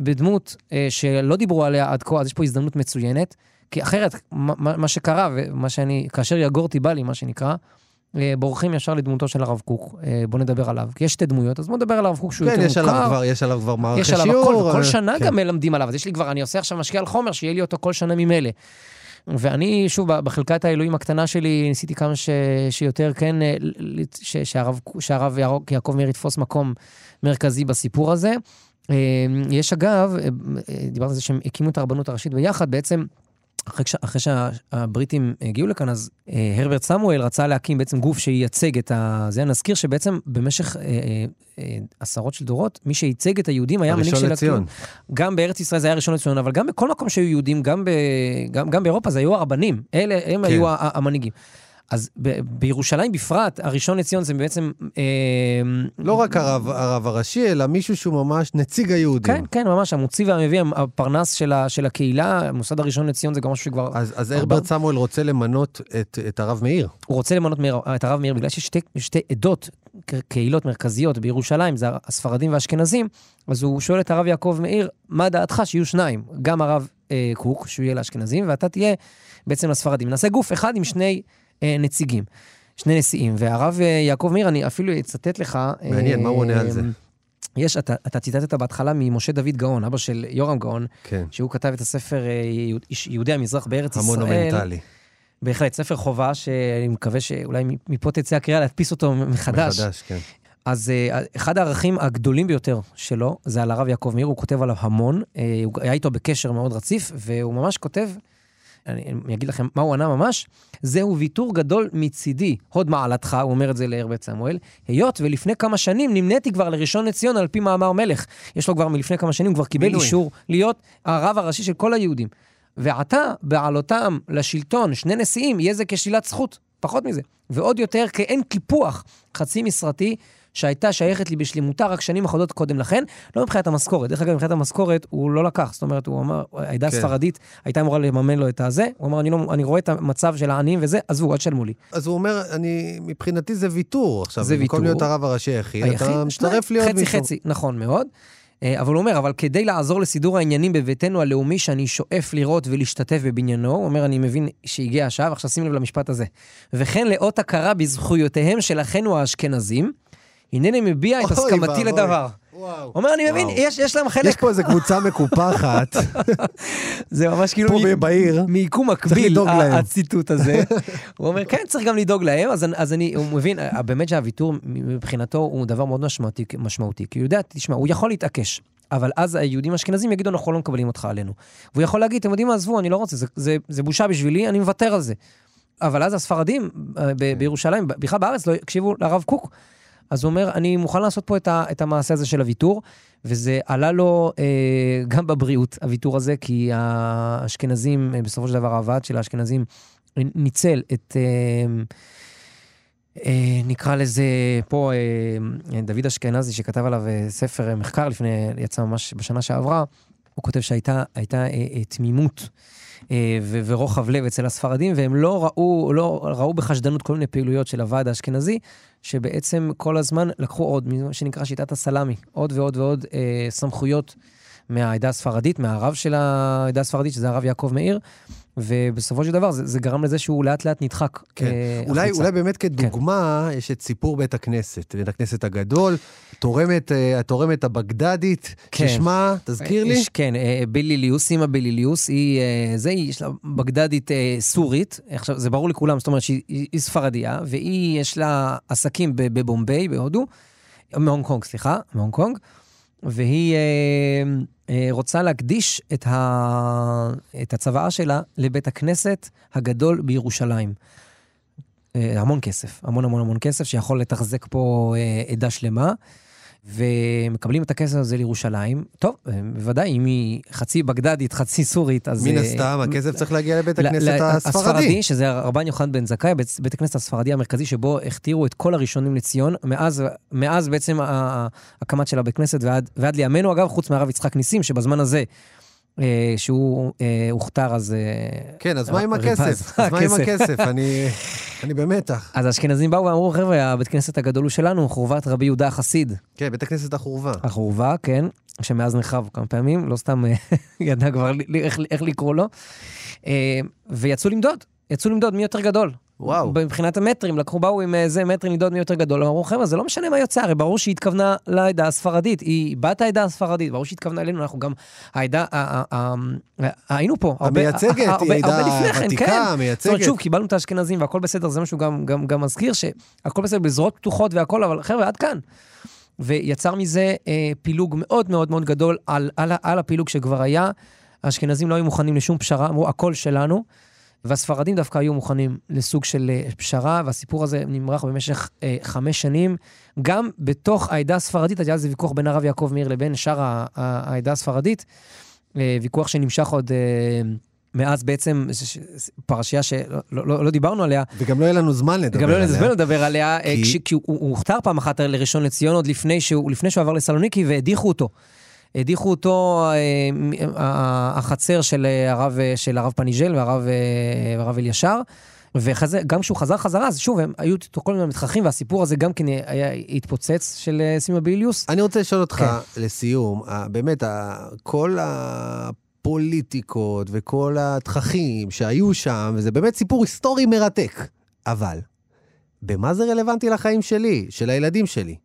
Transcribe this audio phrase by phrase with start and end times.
[0.00, 3.36] בדמות אה, שלא דיברו עליה עד כה, אז יש פה הזדמנות מצוינת.
[3.70, 7.54] כי אחרת, מה, שקרה, ומה שאני, כאשר יגורתי בא לי, מה שנקרא,
[8.38, 9.94] בורחים ישר לדמותו של הרב קוק.
[10.04, 10.88] אה, בוא נדבר עליו.
[10.94, 13.06] כי יש שתי דמויות, אז בוא נדבר על הרב קוק שהוא כן, יותר יש מוכר.
[13.06, 14.42] כבר, יש עליו כבר מערכי יש עליו שיעור.
[14.50, 15.26] הכל, וכל אה, שנה כן.
[15.26, 15.88] גם מלמדים עליו.
[15.88, 18.14] אז יש לי כבר, אני עושה עכשיו משקיע על חומר, שיהיה לי אותו כל שנה
[18.14, 18.50] ממילא.
[19.26, 22.30] ואני, שוב, בחלקת האלוהים הקטנה שלי, ניסיתי כמה ש,
[22.70, 23.56] שיותר, כן, אה,
[24.20, 26.74] ש, שהרב, שהרב יעקב- יעקב מאיר יתפוס מקום
[27.22, 28.34] מרכזי בסיפור הזה.
[28.90, 28.96] אה,
[29.50, 30.28] יש אגב, אה,
[30.68, 33.04] אה, דיברת על זה שהם הקימו את הרבנות הראשית ביחד, בעצם
[33.64, 38.78] אחרי, כש- אחרי שהבריטים הגיעו לכאן, אז אה, הרברט סמואל רצה להקים בעצם גוף שייצג
[38.78, 39.26] את ה...
[39.30, 41.24] זה נזכיר שבעצם במשך אה, אה,
[41.58, 44.54] אה, עשרות של דורות, מי שייצג את היהודים היה מנהיג הראשון של לציון.
[44.62, 44.66] הקיום.
[45.14, 47.90] גם בארץ ישראל זה היה ראשון לציון, אבל גם בכל מקום שהיו יהודים, גם, ב,
[48.50, 50.52] גם, גם באירופה זה היו הרבנים, אלה, הם כן.
[50.52, 51.32] היו המנהיגים.
[51.90, 54.72] אז ב, בירושלים בפרט, הראשון לציון זה בעצם...
[54.98, 55.02] אה,
[55.98, 59.34] לא רק הרב, הרב הראשי, אלא מישהו שהוא ממש נציג היהודים.
[59.34, 63.50] כן, כן, ממש, המוציא והמביא, הפרנס של, ה, של הקהילה, המוסד הראשון לציון זה גם
[63.50, 63.90] משהו שכבר...
[63.94, 66.88] אז, אז ארבע- הרברט סמואל רוצה למנות את, את הרב מאיר.
[67.06, 69.70] הוא רוצה למנות מאיר, את הרב מאיר, בגלל שיש שתי, עדות,
[70.28, 73.08] קהילות מרכזיות בירושלים, זה הספרדים והאשכנזים,
[73.48, 76.22] אז הוא שואל את הרב יעקב מאיר, מה דעתך שיהיו שניים?
[76.42, 78.94] גם הרב אה, קוק, שהוא יהיה לאשכנזים, ואתה תהיה
[79.46, 80.08] בעצם לספרדים.
[80.08, 81.22] נעשה גוף אחד עם שני
[81.62, 82.24] נציגים,
[82.76, 83.34] שני נשיאים.
[83.38, 85.58] והרב אה, יעקב מאיר, אני אפילו אצטט לך...
[85.90, 86.80] מעניין, מה הוא עונה על זה?
[87.56, 91.24] יש, אתה, אתה ציטטת בהתחלה ממשה דוד גאון, אבא של יורם גאון, כן.
[91.30, 94.22] שהוא כתב את הספר אה, יהוד- יהודי המזרח בארץ ישראל.
[94.22, 94.78] המונומנטלי.
[95.42, 99.80] בהחלט, ספר חובה, שאני מקווה שאולי מפה תצא הקריאה להדפיס אותו מחדש.
[99.80, 100.18] מחדש, כן.
[100.64, 104.76] אז אה, אחד הערכים הגדולים ביותר שלו, זה על הרב יעקב מאיר, הוא כותב עליו
[104.78, 108.08] המון, אה, הוא היה איתו בקשר מאוד רציף, והוא ממש כותב,
[108.86, 110.46] אני, אני אגיד לכם מה הוא ענה ממש,
[110.82, 115.76] זהו ויתור גדול מצידי, הוד מעלתך, הוא אומר את זה להרבית סמואל, היות ולפני כמה
[115.76, 118.26] שנים נמניתי כבר לראשון לציון על פי מאמר מלך.
[118.56, 120.04] יש לו כבר מלפני כמה שנים, הוא כבר קיבל מינוי.
[120.04, 122.28] אישור להיות הרב הראשי של כל היהודים.
[122.76, 127.20] ועתה, בעלותם לשלטון, שני נשיאים, יהיה זה כשלילת זכות, פחות מזה.
[127.50, 129.04] ועוד יותר, כאין קיפוח
[129.36, 130.16] חצי משרתי
[130.56, 133.04] שהייתה שייכת לי בשלמותה רק שנים אחדות קודם לכן,
[133.36, 134.10] לא מבחינת המשכורת.
[134.10, 135.72] דרך אגב, מבחינת המשכורת הוא לא לקח.
[135.72, 136.96] זאת אומרת, הוא אמר, העדה כן.
[136.96, 138.86] הספרדית הייתה אמורה לממן לו את הזה.
[138.96, 141.72] הוא אמר, אני, לא, אני רואה את המצב של העניים וזה, עזבו, אל תשלמו לי.
[141.92, 144.22] אז הוא אומר, אני, מבחינתי זה ויתור.
[144.22, 144.92] עכשיו, זה במקום ויתור.
[144.92, 147.20] להיות הרב הראשי היחיד, היחיד, אתה מצטרף להיות חצי מישהו.
[147.20, 148.06] חצי, נכון מאוד.
[148.62, 153.20] אה, אבל הוא אומר, אבל כדי לעזור לסידור העניינים בביתנו הלאומי שאני שואף לראות ולהשתתף
[153.24, 156.24] בבניינו, הוא אומר, אני מבין שהגיע השעה, ועכשיו שים לב למשפט הזה.
[156.72, 159.92] וכן לאות הכרה בזכויותיהם של אחינו האשכנזים,
[160.52, 161.84] הנני מביע את הסכמתי.
[161.84, 162.26] לדבר.
[162.52, 162.84] וואו.
[162.84, 163.48] הוא אומר, אני מבין.
[163.50, 165.96] יש, יש להם יש חלק, פה איזו קבוצה מקופחת,
[167.10, 168.44] זה ממש כאילו פה מ- בעיר.
[168.48, 169.78] מיקום מקביל, ה-.
[169.78, 170.62] הציטוט הזה.
[171.18, 174.54] הוא אומר, כן, צריך גם לדאוג להם, אז, אז אני, הוא מבין, אה, באמת שהוויתור
[174.62, 177.06] מבחינתו הוא דבר מאוד משמעותי, משמעותי.
[177.10, 178.60] כי הוא יודע, תשמע, הוא יכול להתעקש.
[178.92, 181.32] אבל אז היהודים האשכנזים יגידו, אנחנו לא מקבלים אותך עלינו.
[181.74, 184.48] והוא יכול להגיד, אתם יודעים מה, עזבו, אני לא רוצה, זה, זה, זה בושה בשבילי,
[184.48, 185.14] אני מוותר על זה.
[185.82, 189.50] אבל אז הספרדים אה, ב- בירושלים, בכלל בארץ, לא הקשיבו לרב קוק.
[190.10, 192.82] אז הוא אומר, אני מוכן לעשות פה את, ה, את המעשה הזה של הוויתור,
[193.24, 199.04] וזה עלה לו אה, גם בבריאות, הוויתור הזה, כי האשכנזים, אה, בסופו של דבר הוועד
[199.04, 199.64] של האשכנזים
[200.18, 201.82] אה, ניצל את, אה,
[203.24, 204.24] אה, נקרא לזה,
[204.68, 209.84] פה אה, דוד אשכנזי, שכתב עליו אה, ספר אה, מחקר לפני, יצא ממש בשנה שעברה,
[210.36, 212.48] הוא כותב שהייתה הייתה, אה, אה, תמימות.
[213.10, 217.66] אה, ו- ורוחב לב אצל הספרדים, והם לא ראו, לא ראו בחשדנות כל מיני פעילויות
[217.66, 218.58] של הוועד האשכנזי,
[219.02, 224.14] שבעצם כל הזמן לקחו עוד, מה שנקרא שיטת הסלאמי, עוד ועוד ועוד אה, סמכויות
[224.68, 227.98] מהעדה הספרדית, מהרב של העדה הספרדית, שזה הרב יעקב מאיר,
[228.56, 231.46] ובסופו של דבר זה, זה גרם לזה שהוא לאט לאט נדחק כן.
[231.46, 232.20] אה, אולי, החוצה.
[232.22, 235.96] אולי באמת כדוגמה, יש את סיפור בית הכנסת, בית הכנסת הגדול,
[236.38, 238.88] תורמת, אה, התורמת הבגדדית, כן.
[238.88, 239.94] ששמה, תזכיר לי?
[239.94, 245.00] יש, כן, אה, בליליוס, אימא בליליוס, היא, אה, זה, היא, יש לה בגדדית אה, סורית,
[245.10, 249.88] עכשיו, זה ברור לכולם, זאת אומרת שהיא היא- היא ספרדיה, והיא, יש לה עסקים בבומביי,
[249.88, 250.26] בהודו,
[250.96, 252.38] מהונג קונג, סליחה, מהונג קונג,
[253.06, 254.22] והיא אה,
[254.70, 257.10] אה, רוצה להקדיש את, ה,
[257.42, 260.74] את הצוואה שלה לבית הכנסת הגדול בירושלים.
[261.96, 265.92] אה, המון כסף, המון המון המון כסף, שיכול לתחזק פה אה, עדה שלמה.
[266.74, 268.84] ומקבלים את הכסף הזה לירושלים.
[268.98, 269.14] טוב,
[269.54, 272.26] בוודאי, אם היא חצי בגדדית, חצי סורית, אז...
[272.26, 275.02] מן אה, הסתם, הכסף צריך להגיע לבית הכנסת ל- הספרדי.
[275.02, 279.14] שזה הרבן יוחנן בן זכאי, בית, בית הכנסת הספרדי המרכזי שבו הכתירו את כל הראשונים
[279.14, 280.02] לציון, מאז,
[280.32, 281.46] מאז בעצם ה-
[281.82, 285.24] הקמת של הבית כנסת ועד, ועד לימינו, אגב, חוץ מהרב יצחק ניסים, שבזמן הזה,
[286.36, 287.94] שהוא אה, הוכתר, אז...
[287.94, 289.78] אה, כן, אז מה עם הכסף?
[289.78, 290.60] אז מה עם הכסף.
[290.60, 291.08] אני
[291.64, 292.30] אני במתח.
[292.34, 296.12] אז האשכנזים באו ואמרו, חבר'ה, הבית כנסת הגדול הוא שלנו, חורבת רבי יהודה החסיד.
[296.36, 297.32] כן, בית הכנסת החורבה.
[297.42, 298.24] החורבה, כן,
[298.62, 300.34] שמאז נחרב כמה פעמים, לא סתם אה,
[300.80, 301.32] ידע כבר
[301.90, 302.48] איך, לקרוא לו.
[303.26, 305.92] אה, ויצאו למדוד, יצאו למדוד מי יותר גדול.
[306.20, 306.52] וואו.
[306.52, 309.84] מבחינת המטרים, לקחו, באו עם איזה מטרים למדוד מי יותר גדול, אמרו, חבר'ה, זה לא
[309.84, 313.96] משנה מה יוצא, הרי ברור שהיא התכוונה לעדה הספרדית, היא בת העדה הספרדית, ברור שהיא
[313.96, 314.72] התכוונה אלינו, אנחנו גם,
[315.14, 315.44] העדה,
[316.88, 317.36] היינו פה.
[317.40, 319.32] המייצגת, היא עדה כן, ותיקה, כן.
[319.32, 320.02] זאת אומרת, מייצגת.
[320.04, 324.34] שוב, קיבלנו את האשכנזים והכל בסדר, זה מה שהוא גם, מזכיר, שהכל בסדר בזרועות פתוחות
[324.34, 325.38] והכל, אבל חבר'ה, עד כאן.
[326.18, 330.70] ויצר מזה אה, פילוג מאוד מאוד מאוד גדול על, על, ה- על הפילוג שכבר היה.
[331.24, 333.64] האשכנזים לא היו מוכנים לשום פשרה, אמרו, הכל שלנו.
[334.24, 339.56] והספרדים דווקא היו מוכנים לסוג של אה, פשרה, והסיפור הזה נמרח במשך אה, חמש שנים.
[340.02, 344.84] גם בתוך העדה הספרדית, היה איזה ויכוח בין הרב יעקב מאיר לבין שאר העדה הספרדית,
[345.56, 346.76] אה, ויכוח שנמשך עוד אה,
[347.74, 348.46] מאז בעצם,
[349.26, 352.34] פרשייה שלא לא, לא, לא דיברנו עליה, וגם לא יהיה לנו זמן לדבר גם לא
[352.34, 352.46] עליה.
[352.46, 353.62] נזמן לדבר עליה, כי- כי...
[353.62, 356.92] כש, כי הוא, הוא הוכתר פעם אחת לראשון לציון עוד לפני שהוא, לפני שהוא עבר
[356.92, 358.08] לסלוניקי והדיחו אותו.
[358.76, 359.76] הדיחו אותו אה,
[360.12, 363.72] מ- ה- החצר של אה, הרב, אה, של הרב פניג'ל והרב, אה,
[364.38, 365.00] והרב אלישר.
[365.54, 369.12] וגם כשהוא חזר חזרה, אז שוב, הם היו איתו כל מיני מתחכים, והסיפור הזה גם
[369.12, 371.66] כן היה התפוצץ של אה, סימה ביליוס.
[371.68, 372.82] אני רוצה לשאול אותך, כן.
[372.82, 374.02] לסיום, באמת,
[374.62, 381.08] כל הפוליטיקות וכל התככים שהיו שם, וזה באמת סיפור היסטורי מרתק.
[381.46, 381.78] אבל,
[382.62, 385.16] במה זה רלוונטי לחיים שלי, של הילדים שלי?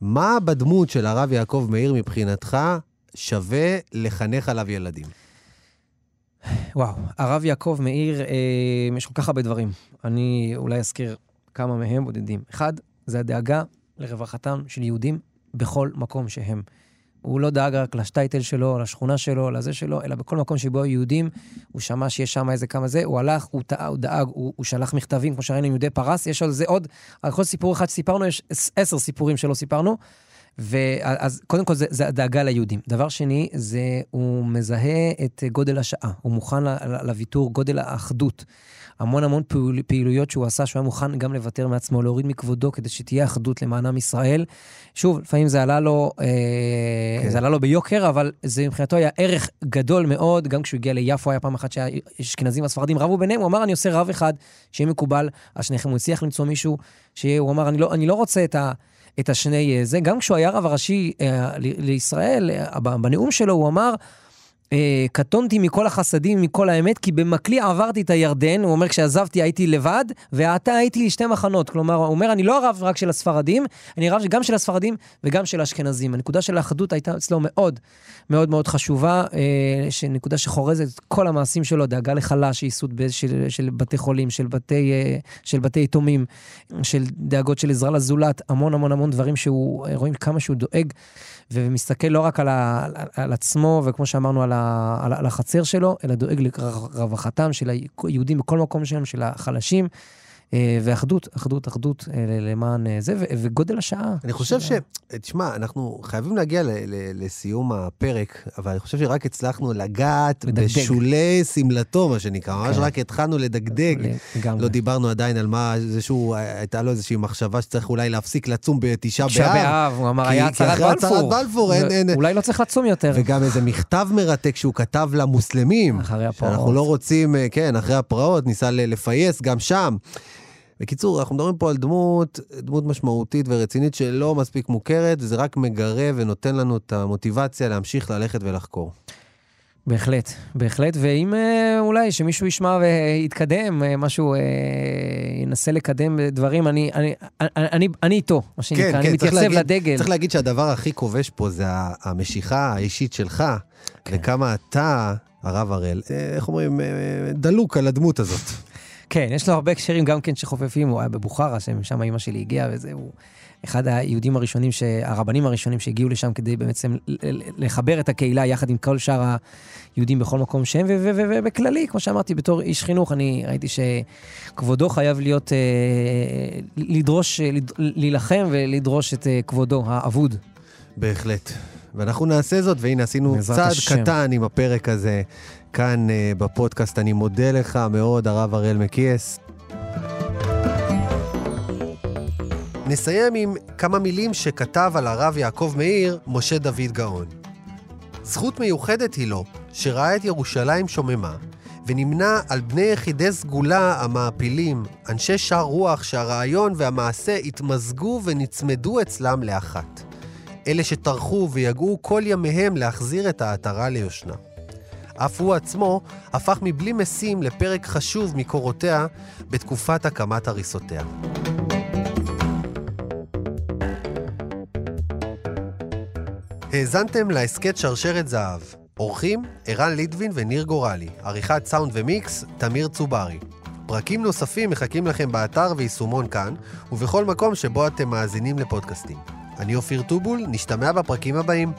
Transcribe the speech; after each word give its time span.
מה 0.00 0.38
בדמות 0.44 0.90
של 0.90 1.06
הרב 1.06 1.32
יעקב 1.32 1.66
מאיר 1.70 1.94
מבחינתך 1.94 2.56
שווה 3.14 3.78
לחנך 3.92 4.48
עליו 4.48 4.70
ילדים? 4.70 5.06
וואו, 6.76 6.94
הרב 7.18 7.44
יעקב 7.44 7.78
מאיר, 7.80 8.20
אה, 8.20 8.26
יש 8.96 9.06
כל 9.06 9.14
כך 9.14 9.28
הרבה 9.28 9.42
דברים. 9.42 9.70
אני 10.04 10.52
אולי 10.56 10.78
אזכיר 10.78 11.16
כמה 11.54 11.76
מהם 11.76 12.04
בודדים. 12.04 12.42
אחד, 12.50 12.72
זה 13.06 13.20
הדאגה 13.20 13.62
לרווחתם 13.98 14.62
של 14.68 14.82
יהודים 14.82 15.18
בכל 15.54 15.90
מקום 15.94 16.28
שהם. 16.28 16.62
הוא 17.22 17.40
לא 17.40 17.50
דאג 17.50 17.74
רק 17.74 17.94
לשטייטל 17.94 18.40
שלו, 18.40 18.78
לשכונה 18.78 19.18
שלו, 19.18 19.50
לזה 19.50 19.72
שלו, 19.72 20.02
אלא 20.02 20.14
בכל 20.14 20.36
מקום 20.36 20.58
שבו 20.58 20.84
יהודים, 20.84 21.30
הוא 21.72 21.80
שמע 21.80 22.10
שיש 22.10 22.32
שם 22.32 22.50
איזה 22.50 22.66
כמה 22.66 22.88
זה, 22.88 23.04
הוא 23.04 23.18
הלך, 23.18 23.44
הוא 23.44 23.62
טעה, 23.66 23.86
הוא 23.86 23.96
דאג, 23.96 24.26
הוא, 24.26 24.52
הוא 24.56 24.64
שלח 24.64 24.94
מכתבים, 24.94 25.34
כמו 25.34 25.42
שראינו 25.42 25.66
עם 25.66 25.72
יהודי 25.72 25.90
פרס, 25.90 26.26
יש 26.26 26.42
על 26.42 26.50
זה 26.50 26.64
עוד, 26.66 26.88
על 27.22 27.32
כל 27.32 27.44
סיפור 27.44 27.72
אחד 27.72 27.88
שסיפרנו, 27.88 28.26
יש 28.26 28.42
עשר 28.76 28.98
סיפורים 28.98 29.36
שלא 29.36 29.54
סיפרנו. 29.54 29.96
ואז 30.58 31.40
קודם 31.46 31.64
כל 31.64 31.74
זה, 31.74 31.86
זה 31.90 32.08
הדאגה 32.08 32.42
ליהודים. 32.42 32.80
דבר 32.88 33.08
שני, 33.08 33.48
זה 33.52 34.00
הוא 34.10 34.46
מזהה 34.46 35.10
את 35.24 35.44
גודל 35.52 35.78
השעה, 35.78 36.12
הוא 36.22 36.32
מוכן 36.32 36.64
לוויתור, 37.02 37.52
גודל 37.52 37.78
האחדות. 37.78 38.44
המון 39.00 39.24
המון 39.24 39.42
פעול, 39.48 39.82
פעילויות 39.82 40.30
שהוא 40.30 40.44
עשה, 40.44 40.66
שהוא 40.66 40.80
היה 40.80 40.84
מוכן 40.84 41.18
גם 41.18 41.32
לוותר 41.32 41.68
מעצמו, 41.68 42.02
להוריד 42.02 42.26
מכבודו 42.26 42.72
כדי 42.72 42.88
שתהיה 42.88 43.24
אחדות 43.24 43.62
למען 43.62 43.86
עם 43.86 43.96
ישראל. 43.96 44.44
שוב, 44.94 45.18
לפעמים 45.18 45.48
זה 45.48 45.62
עלה 45.62 45.80
לו, 45.80 46.10
אה, 46.20 46.26
כן. 47.22 47.30
זה 47.30 47.38
עלה 47.38 47.48
לו 47.48 47.60
ביוקר, 47.60 48.08
אבל 48.08 48.32
זה 48.42 48.66
מבחינתו 48.66 48.96
היה 48.96 49.10
ערך 49.18 49.50
גדול 49.64 50.06
מאוד. 50.06 50.48
גם 50.48 50.62
כשהוא 50.62 50.78
הגיע 50.78 50.92
ליפו, 50.92 51.30
היה 51.30 51.40
פעם 51.40 51.54
אחת 51.54 51.72
שהאשכנזים 51.72 52.62
והספרדים 52.62 52.98
רבו 52.98 53.18
ביניהם, 53.18 53.40
הוא 53.40 53.48
אמר, 53.48 53.64
אני 53.64 53.72
עושה 53.72 54.00
רב 54.00 54.10
אחד, 54.10 54.34
שיהיה 54.72 54.90
מקובל 54.90 55.28
על 55.54 55.62
שניכם. 55.62 55.88
הוא 55.88 55.96
הצליח 55.96 56.22
למצוא 56.22 56.44
מישהו, 56.44 56.78
שהוא 57.14 57.50
אמר, 57.50 57.68
אני 57.68 57.78
לא, 57.78 57.94
אני 57.94 58.06
לא 58.06 58.14
רוצה 58.14 58.44
את 58.44 58.54
ה... 58.54 58.72
את 59.20 59.28
השני 59.28 59.78
אה, 59.78 59.84
זה. 59.84 60.00
גם 60.00 60.18
כשהוא 60.18 60.36
היה 60.36 60.50
רב 60.50 60.66
הראשי 60.66 61.12
אה, 61.20 61.50
לישראל, 61.58 62.50
אה, 62.50 62.80
בנאום 62.80 63.30
שלו 63.30 63.54
הוא 63.54 63.68
אמר, 63.68 63.94
קטונתי 65.12 65.58
מכל 65.58 65.86
החסדים, 65.86 66.42
מכל 66.42 66.68
האמת, 66.68 66.98
כי 66.98 67.12
במקלי 67.12 67.60
עברתי 67.60 68.00
את 68.00 68.10
הירדן, 68.10 68.62
הוא 68.62 68.72
אומר, 68.72 68.88
כשעזבתי 68.88 69.42
הייתי 69.42 69.66
לבד, 69.66 70.04
ועתה 70.32 70.72
הייתי 70.72 71.02
לי 71.02 71.10
שתי 71.10 71.26
מחנות. 71.26 71.70
כלומר, 71.70 71.94
הוא 71.94 72.06
אומר, 72.06 72.32
אני 72.32 72.42
לא 72.42 72.64
הרב 72.64 72.78
רק 72.82 72.96
של 72.96 73.08
הספרדים, 73.08 73.64
אני 73.98 74.10
רב 74.10 74.22
גם 74.28 74.42
של 74.42 74.54
הספרדים 74.54 74.96
וגם 75.24 75.46
של 75.46 75.60
האשכנזים. 75.60 76.14
הנקודה 76.14 76.42
של 76.42 76.56
האחדות 76.56 76.92
הייתה 76.92 77.16
אצלו 77.16 77.40
מאוד 77.42 77.80
מאוד 78.30 78.50
מאוד 78.50 78.68
חשובה, 78.68 79.24
אה, 79.34 80.08
נקודה 80.10 80.38
שחורזת 80.38 80.94
את 80.94 81.00
כל 81.08 81.26
המעשים 81.26 81.64
שלו, 81.64 81.86
דאגה 81.86 82.14
לחלש, 82.14 82.62
ייסוד 82.62 83.02
של, 83.08 83.48
של 83.48 83.70
בתי 83.70 83.98
חולים, 83.98 84.30
של 84.30 84.46
בתי, 84.46 84.92
אה, 84.92 85.16
של 85.42 85.60
בתי 85.60 85.80
יתומים, 85.80 86.24
של 86.82 87.04
דאגות 87.12 87.58
של 87.58 87.70
עזרה 87.70 87.90
לזולת, 87.90 88.42
המון 88.48 88.74
המון 88.74 88.92
המון 88.92 89.10
דברים 89.10 89.36
שהוא, 89.36 89.86
אה, 89.86 89.96
רואים 89.96 90.14
כמה 90.14 90.40
שהוא 90.40 90.56
דואג. 90.56 90.92
ומסתכל 91.50 92.06
לא 92.06 92.20
רק 92.20 92.40
על, 92.40 92.48
ה, 92.48 92.84
על, 92.84 93.06
על 93.16 93.32
עצמו, 93.32 93.82
וכמו 93.84 94.06
שאמרנו, 94.06 94.42
על, 94.42 94.52
ה, 94.52 94.98
על, 95.02 95.12
על 95.12 95.26
החצר 95.26 95.62
שלו, 95.62 95.96
אלא 96.04 96.14
דואג 96.14 96.40
לרווחתם 96.94 97.52
של 97.52 97.70
היהודים 98.04 98.38
בכל 98.38 98.58
מקום 98.58 98.84
שלהם, 98.84 99.04
של 99.04 99.22
החלשים. 99.22 99.88
אה, 100.54 100.78
ואחדות, 100.82 101.28
אחדות, 101.36 101.68
אחדות 101.68 102.04
אה, 102.14 102.24
למען 102.40 102.86
אה, 102.86 102.96
זה, 103.00 103.14
וגודל 103.42 103.78
השעה. 103.78 104.14
אני 104.24 104.32
חושב 104.32 104.60
ש... 104.60 104.72
תשמע, 105.20 105.56
אנחנו 105.56 106.00
חייבים 106.02 106.36
להגיע 106.36 106.62
לסיום 107.14 107.72
הפרק, 107.72 108.48
אבל 108.58 108.70
אני 108.70 108.80
חושב 108.80 108.98
שרק 108.98 109.26
הצלחנו 109.26 109.72
לגעת. 109.72 110.44
בשולי 110.44 111.42
שמלתו, 111.54 112.08
מה 112.08 112.18
שנקרא. 112.18 112.54
ממש 112.56 112.76
כן. 112.76 112.82
רק 112.82 112.98
התחלנו 112.98 113.38
לדגדג. 113.38 113.96
לא 114.58 114.68
דיברנו 114.68 115.08
עדיין 115.08 115.36
על 115.36 115.46
מה, 115.46 115.74
זה 115.88 116.02
שהוא, 116.02 116.34
הייתה 116.34 116.82
לו 116.82 116.90
איזושהי 116.90 117.16
מחשבה 117.16 117.62
שצריך 117.62 117.90
אולי 117.90 118.10
להפסיק 118.10 118.48
לצום 118.48 118.78
בתשעה 118.80 119.26
תשעה 119.28 119.54
באב. 119.54 119.64
באב, 119.64 120.00
הוא 120.00 120.10
אמר, 120.10 120.24
כי- 120.24 120.30
היה 120.30 120.44
כי 120.44 120.48
הצהרת 120.48 120.72
אחרי 120.74 120.86
הצהרת 120.90 121.12
בלפור. 121.12 121.30
בלפור 121.30 121.72
אין- 121.74 122.10
אולי 122.14 122.34
לא 122.34 122.40
צריך 122.40 122.60
לצום 122.60 122.86
יותר. 122.86 123.12
וגם 123.14 123.42
איזה 123.42 123.60
מכתב 123.60 124.08
מרתק 124.14 124.56
שהוא 124.56 124.74
כתב 124.74 125.10
למוסלמים. 125.12 126.00
אחרי 126.00 126.26
הפרעות. 126.26 126.54
שאנחנו 126.54 126.72
לא 126.72 126.86
רוצים, 126.86 127.36
כן, 127.50 127.76
אחרי 127.76 127.94
הפרעות, 127.94 128.46
ניסה 128.46 128.70
לפייס 128.70 129.42
גם 129.42 129.58
שם. 129.58 129.96
בקיצור, 130.80 131.20
אנחנו 131.20 131.34
מדברים 131.34 131.56
פה 131.56 131.70
על 131.70 131.76
דמות, 131.76 132.40
דמות 132.58 132.84
משמעותית 132.84 133.46
ורצינית 133.48 133.94
שלא 133.94 134.34
מספיק 134.34 134.68
מוכרת, 134.68 135.18
וזה 135.20 135.36
רק 135.36 135.56
מגרה 135.56 136.10
ונותן 136.14 136.56
לנו 136.56 136.76
את 136.76 136.92
המוטיבציה 136.92 137.68
להמשיך 137.68 138.10
ללכת 138.10 138.40
ולחקור. 138.42 138.92
בהחלט, 139.86 140.32
בהחלט, 140.54 140.96
ואם 141.00 141.34
אה, 141.34 141.80
אולי 141.80 142.12
שמישהו 142.12 142.46
ישמע 142.46 142.78
ויתקדם, 142.80 143.82
אה, 143.82 143.96
משהו, 143.96 144.34
אה, 144.34 144.40
ינסה 145.42 145.72
לקדם 145.72 146.18
דברים, 146.20 146.68
אני, 146.68 146.90
אני, 146.94 147.14
אני, 147.40 147.48
אני, 147.56 147.88
אני 148.02 148.14
איתו, 148.14 148.42
מה 148.56 148.62
שנקרא, 148.62 148.90
כן, 148.90 148.94
אני 148.94 149.06
כן, 149.06 149.12
מתייצב 149.12 149.36
להגיד, 149.36 149.58
לדגל. 149.58 149.96
צריך 149.96 150.08
להגיד 150.08 150.30
שהדבר 150.30 150.68
הכי 150.68 150.92
כובש 150.92 151.30
פה 151.30 151.50
זה 151.50 151.64
המשיכה 152.02 152.72
האישית 152.72 153.12
שלך, 153.12 153.44
כן. 154.04 154.16
וכמה 154.16 154.54
אתה, 154.54 155.14
הרב 155.42 155.72
הראל, 155.72 156.02
איך 156.34 156.48
אומרים, 156.48 156.80
דלוק 157.34 157.76
על 157.76 157.86
הדמות 157.86 158.20
הזאת. 158.20 158.73
כן, 159.10 159.28
יש 159.30 159.48
לו 159.48 159.54
הרבה 159.54 159.72
הקשרים 159.72 160.04
גם 160.04 160.20
כן 160.20 160.34
שחופפים, 160.34 160.88
הוא 160.88 161.00
היה 161.00 161.08
בבוכרה, 161.08 161.60
שם 161.82 162.02
אימא 162.02 162.18
שלי 162.18 162.40
הגיעה, 162.40 162.68
וזה, 162.72 162.92
הוא 162.92 163.10
אחד 163.64 163.88
היהודים 163.88 164.36
הראשונים, 164.36 164.72
ש... 164.72 164.82
הרבנים 165.02 165.46
הראשונים 165.46 165.80
שהגיעו 165.80 166.08
לשם 166.08 166.32
כדי 166.32 166.56
בעצם 166.56 166.96
לחבר 167.58 168.00
את 168.00 168.08
הקהילה 168.08 168.46
יחד 168.46 168.70
עם 168.70 168.76
כל 168.76 168.98
שאר 168.98 169.36
היהודים 169.96 170.18
בכל 170.18 170.38
מקום 170.38 170.64
שהם, 170.64 170.86
ובכללי, 170.88 171.86
כמו 171.88 172.00
שאמרתי, 172.00 172.34
בתור 172.34 172.60
איש 172.60 172.84
חינוך, 172.84 173.12
אני 173.12 173.44
ראיתי 173.46 173.66
שכבודו 173.68 174.88
חייב 174.88 175.20
להיות, 175.20 175.52
אה, 175.52 176.60
לדרוש, 176.76 177.40
להילחם 177.78 178.46
ולדרוש 178.50 179.14
את 179.14 179.26
אה, 179.26 179.40
כבודו 179.46 179.84
האבוד. 179.86 180.36
בהחלט. 180.96 181.52
ואנחנו 181.94 182.26
נעשה 182.26 182.62
זאת, 182.62 182.76
והנה 182.80 183.02
עשינו 183.02 183.36
צעד 183.40 183.58
השם. 183.58 184.02
קטן 184.02 184.30
עם 184.32 184.42
הפרק 184.42 184.88
הזה 184.88 185.22
כאן 185.74 186.06
uh, 186.08 186.38
בפודקאסט. 186.38 186.98
אני 186.98 187.12
מודה 187.12 187.52
לך 187.52 187.78
מאוד, 187.90 188.28
הרב 188.28 188.54
אראל 188.54 188.76
מקיאס. 188.76 189.38
נסיים 192.86 193.34
עם 193.34 193.54
כמה 193.78 193.98
מילים 193.98 194.34
שכתב 194.34 194.92
על 194.94 195.06
הרב 195.06 195.38
יעקב 195.38 195.74
מאיר, 195.76 196.18
משה 196.26 196.58
דוד 196.58 196.92
גאון. 196.92 197.26
זכות 198.22 198.60
מיוחדת 198.60 199.14
היא 199.14 199.26
לו, 199.26 199.44
שראה 199.72 200.16
את 200.16 200.24
ירושלים 200.24 200.88
שוממה, 200.88 201.36
ונמנה 201.86 202.40
על 202.48 202.60
בני 202.60 202.82
יחידי 202.82 203.32
סגולה 203.32 204.02
המעפילים, 204.02 204.82
אנשי 205.08 205.38
שער 205.38 205.62
רוח 205.62 206.02
שהרעיון 206.02 206.72
והמעשה 206.76 207.36
התמזגו 207.36 208.20
ונצמדו 208.24 209.00
אצלם 209.00 209.42
לאחת. 209.42 210.02
אלה 210.66 210.84
שטרחו 210.84 211.48
ויגעו 211.52 211.98
כל 212.02 212.22
ימיהם 212.26 212.76
להחזיר 212.76 213.28
את 213.28 213.42
העטרה 213.42 213.88
ליושנה. 213.88 214.34
אף 215.16 215.40
הוא 215.40 215.54
עצמו 215.54 216.00
הפך 216.32 216.58
מבלי 216.62 216.92
משים 216.92 217.42
לפרק 217.42 217.86
חשוב 217.86 218.36
מקורותיה 218.36 219.06
בתקופת 219.50 220.06
הקמת 220.06 220.48
הריסותיה. 220.48 221.02
האזנתם 226.72 227.30
להסכת 227.30 227.76
שרשרת 227.76 228.28
זהב. 228.28 228.60
אורחים, 228.98 229.42
ערן 229.66 229.94
ליטבין 229.94 230.30
וניר 230.34 230.62
גורלי. 230.62 231.08
עריכת 231.22 231.66
סאונד 231.66 231.90
ומיקס, 231.94 232.44
תמיר 232.58 232.88
צוברי. 232.88 233.38
פרקים 233.86 234.22
נוספים 234.22 234.70
מחכים 234.70 235.06
לכם 235.06 235.32
באתר 235.32 235.72
ויישומון 235.76 236.28
כאן, 236.28 236.54
ובכל 236.92 237.24
מקום 237.24 237.54
שבו 237.54 237.86
אתם 237.86 238.08
מאזינים 238.08 238.58
לפודקאסטים. 238.58 239.16
אני 239.58 239.74
אופיר 239.74 240.02
טובול, 240.02 240.44
נשתמע 240.48 240.92
בפרקים 240.92 241.36
הבאים. 241.36 241.72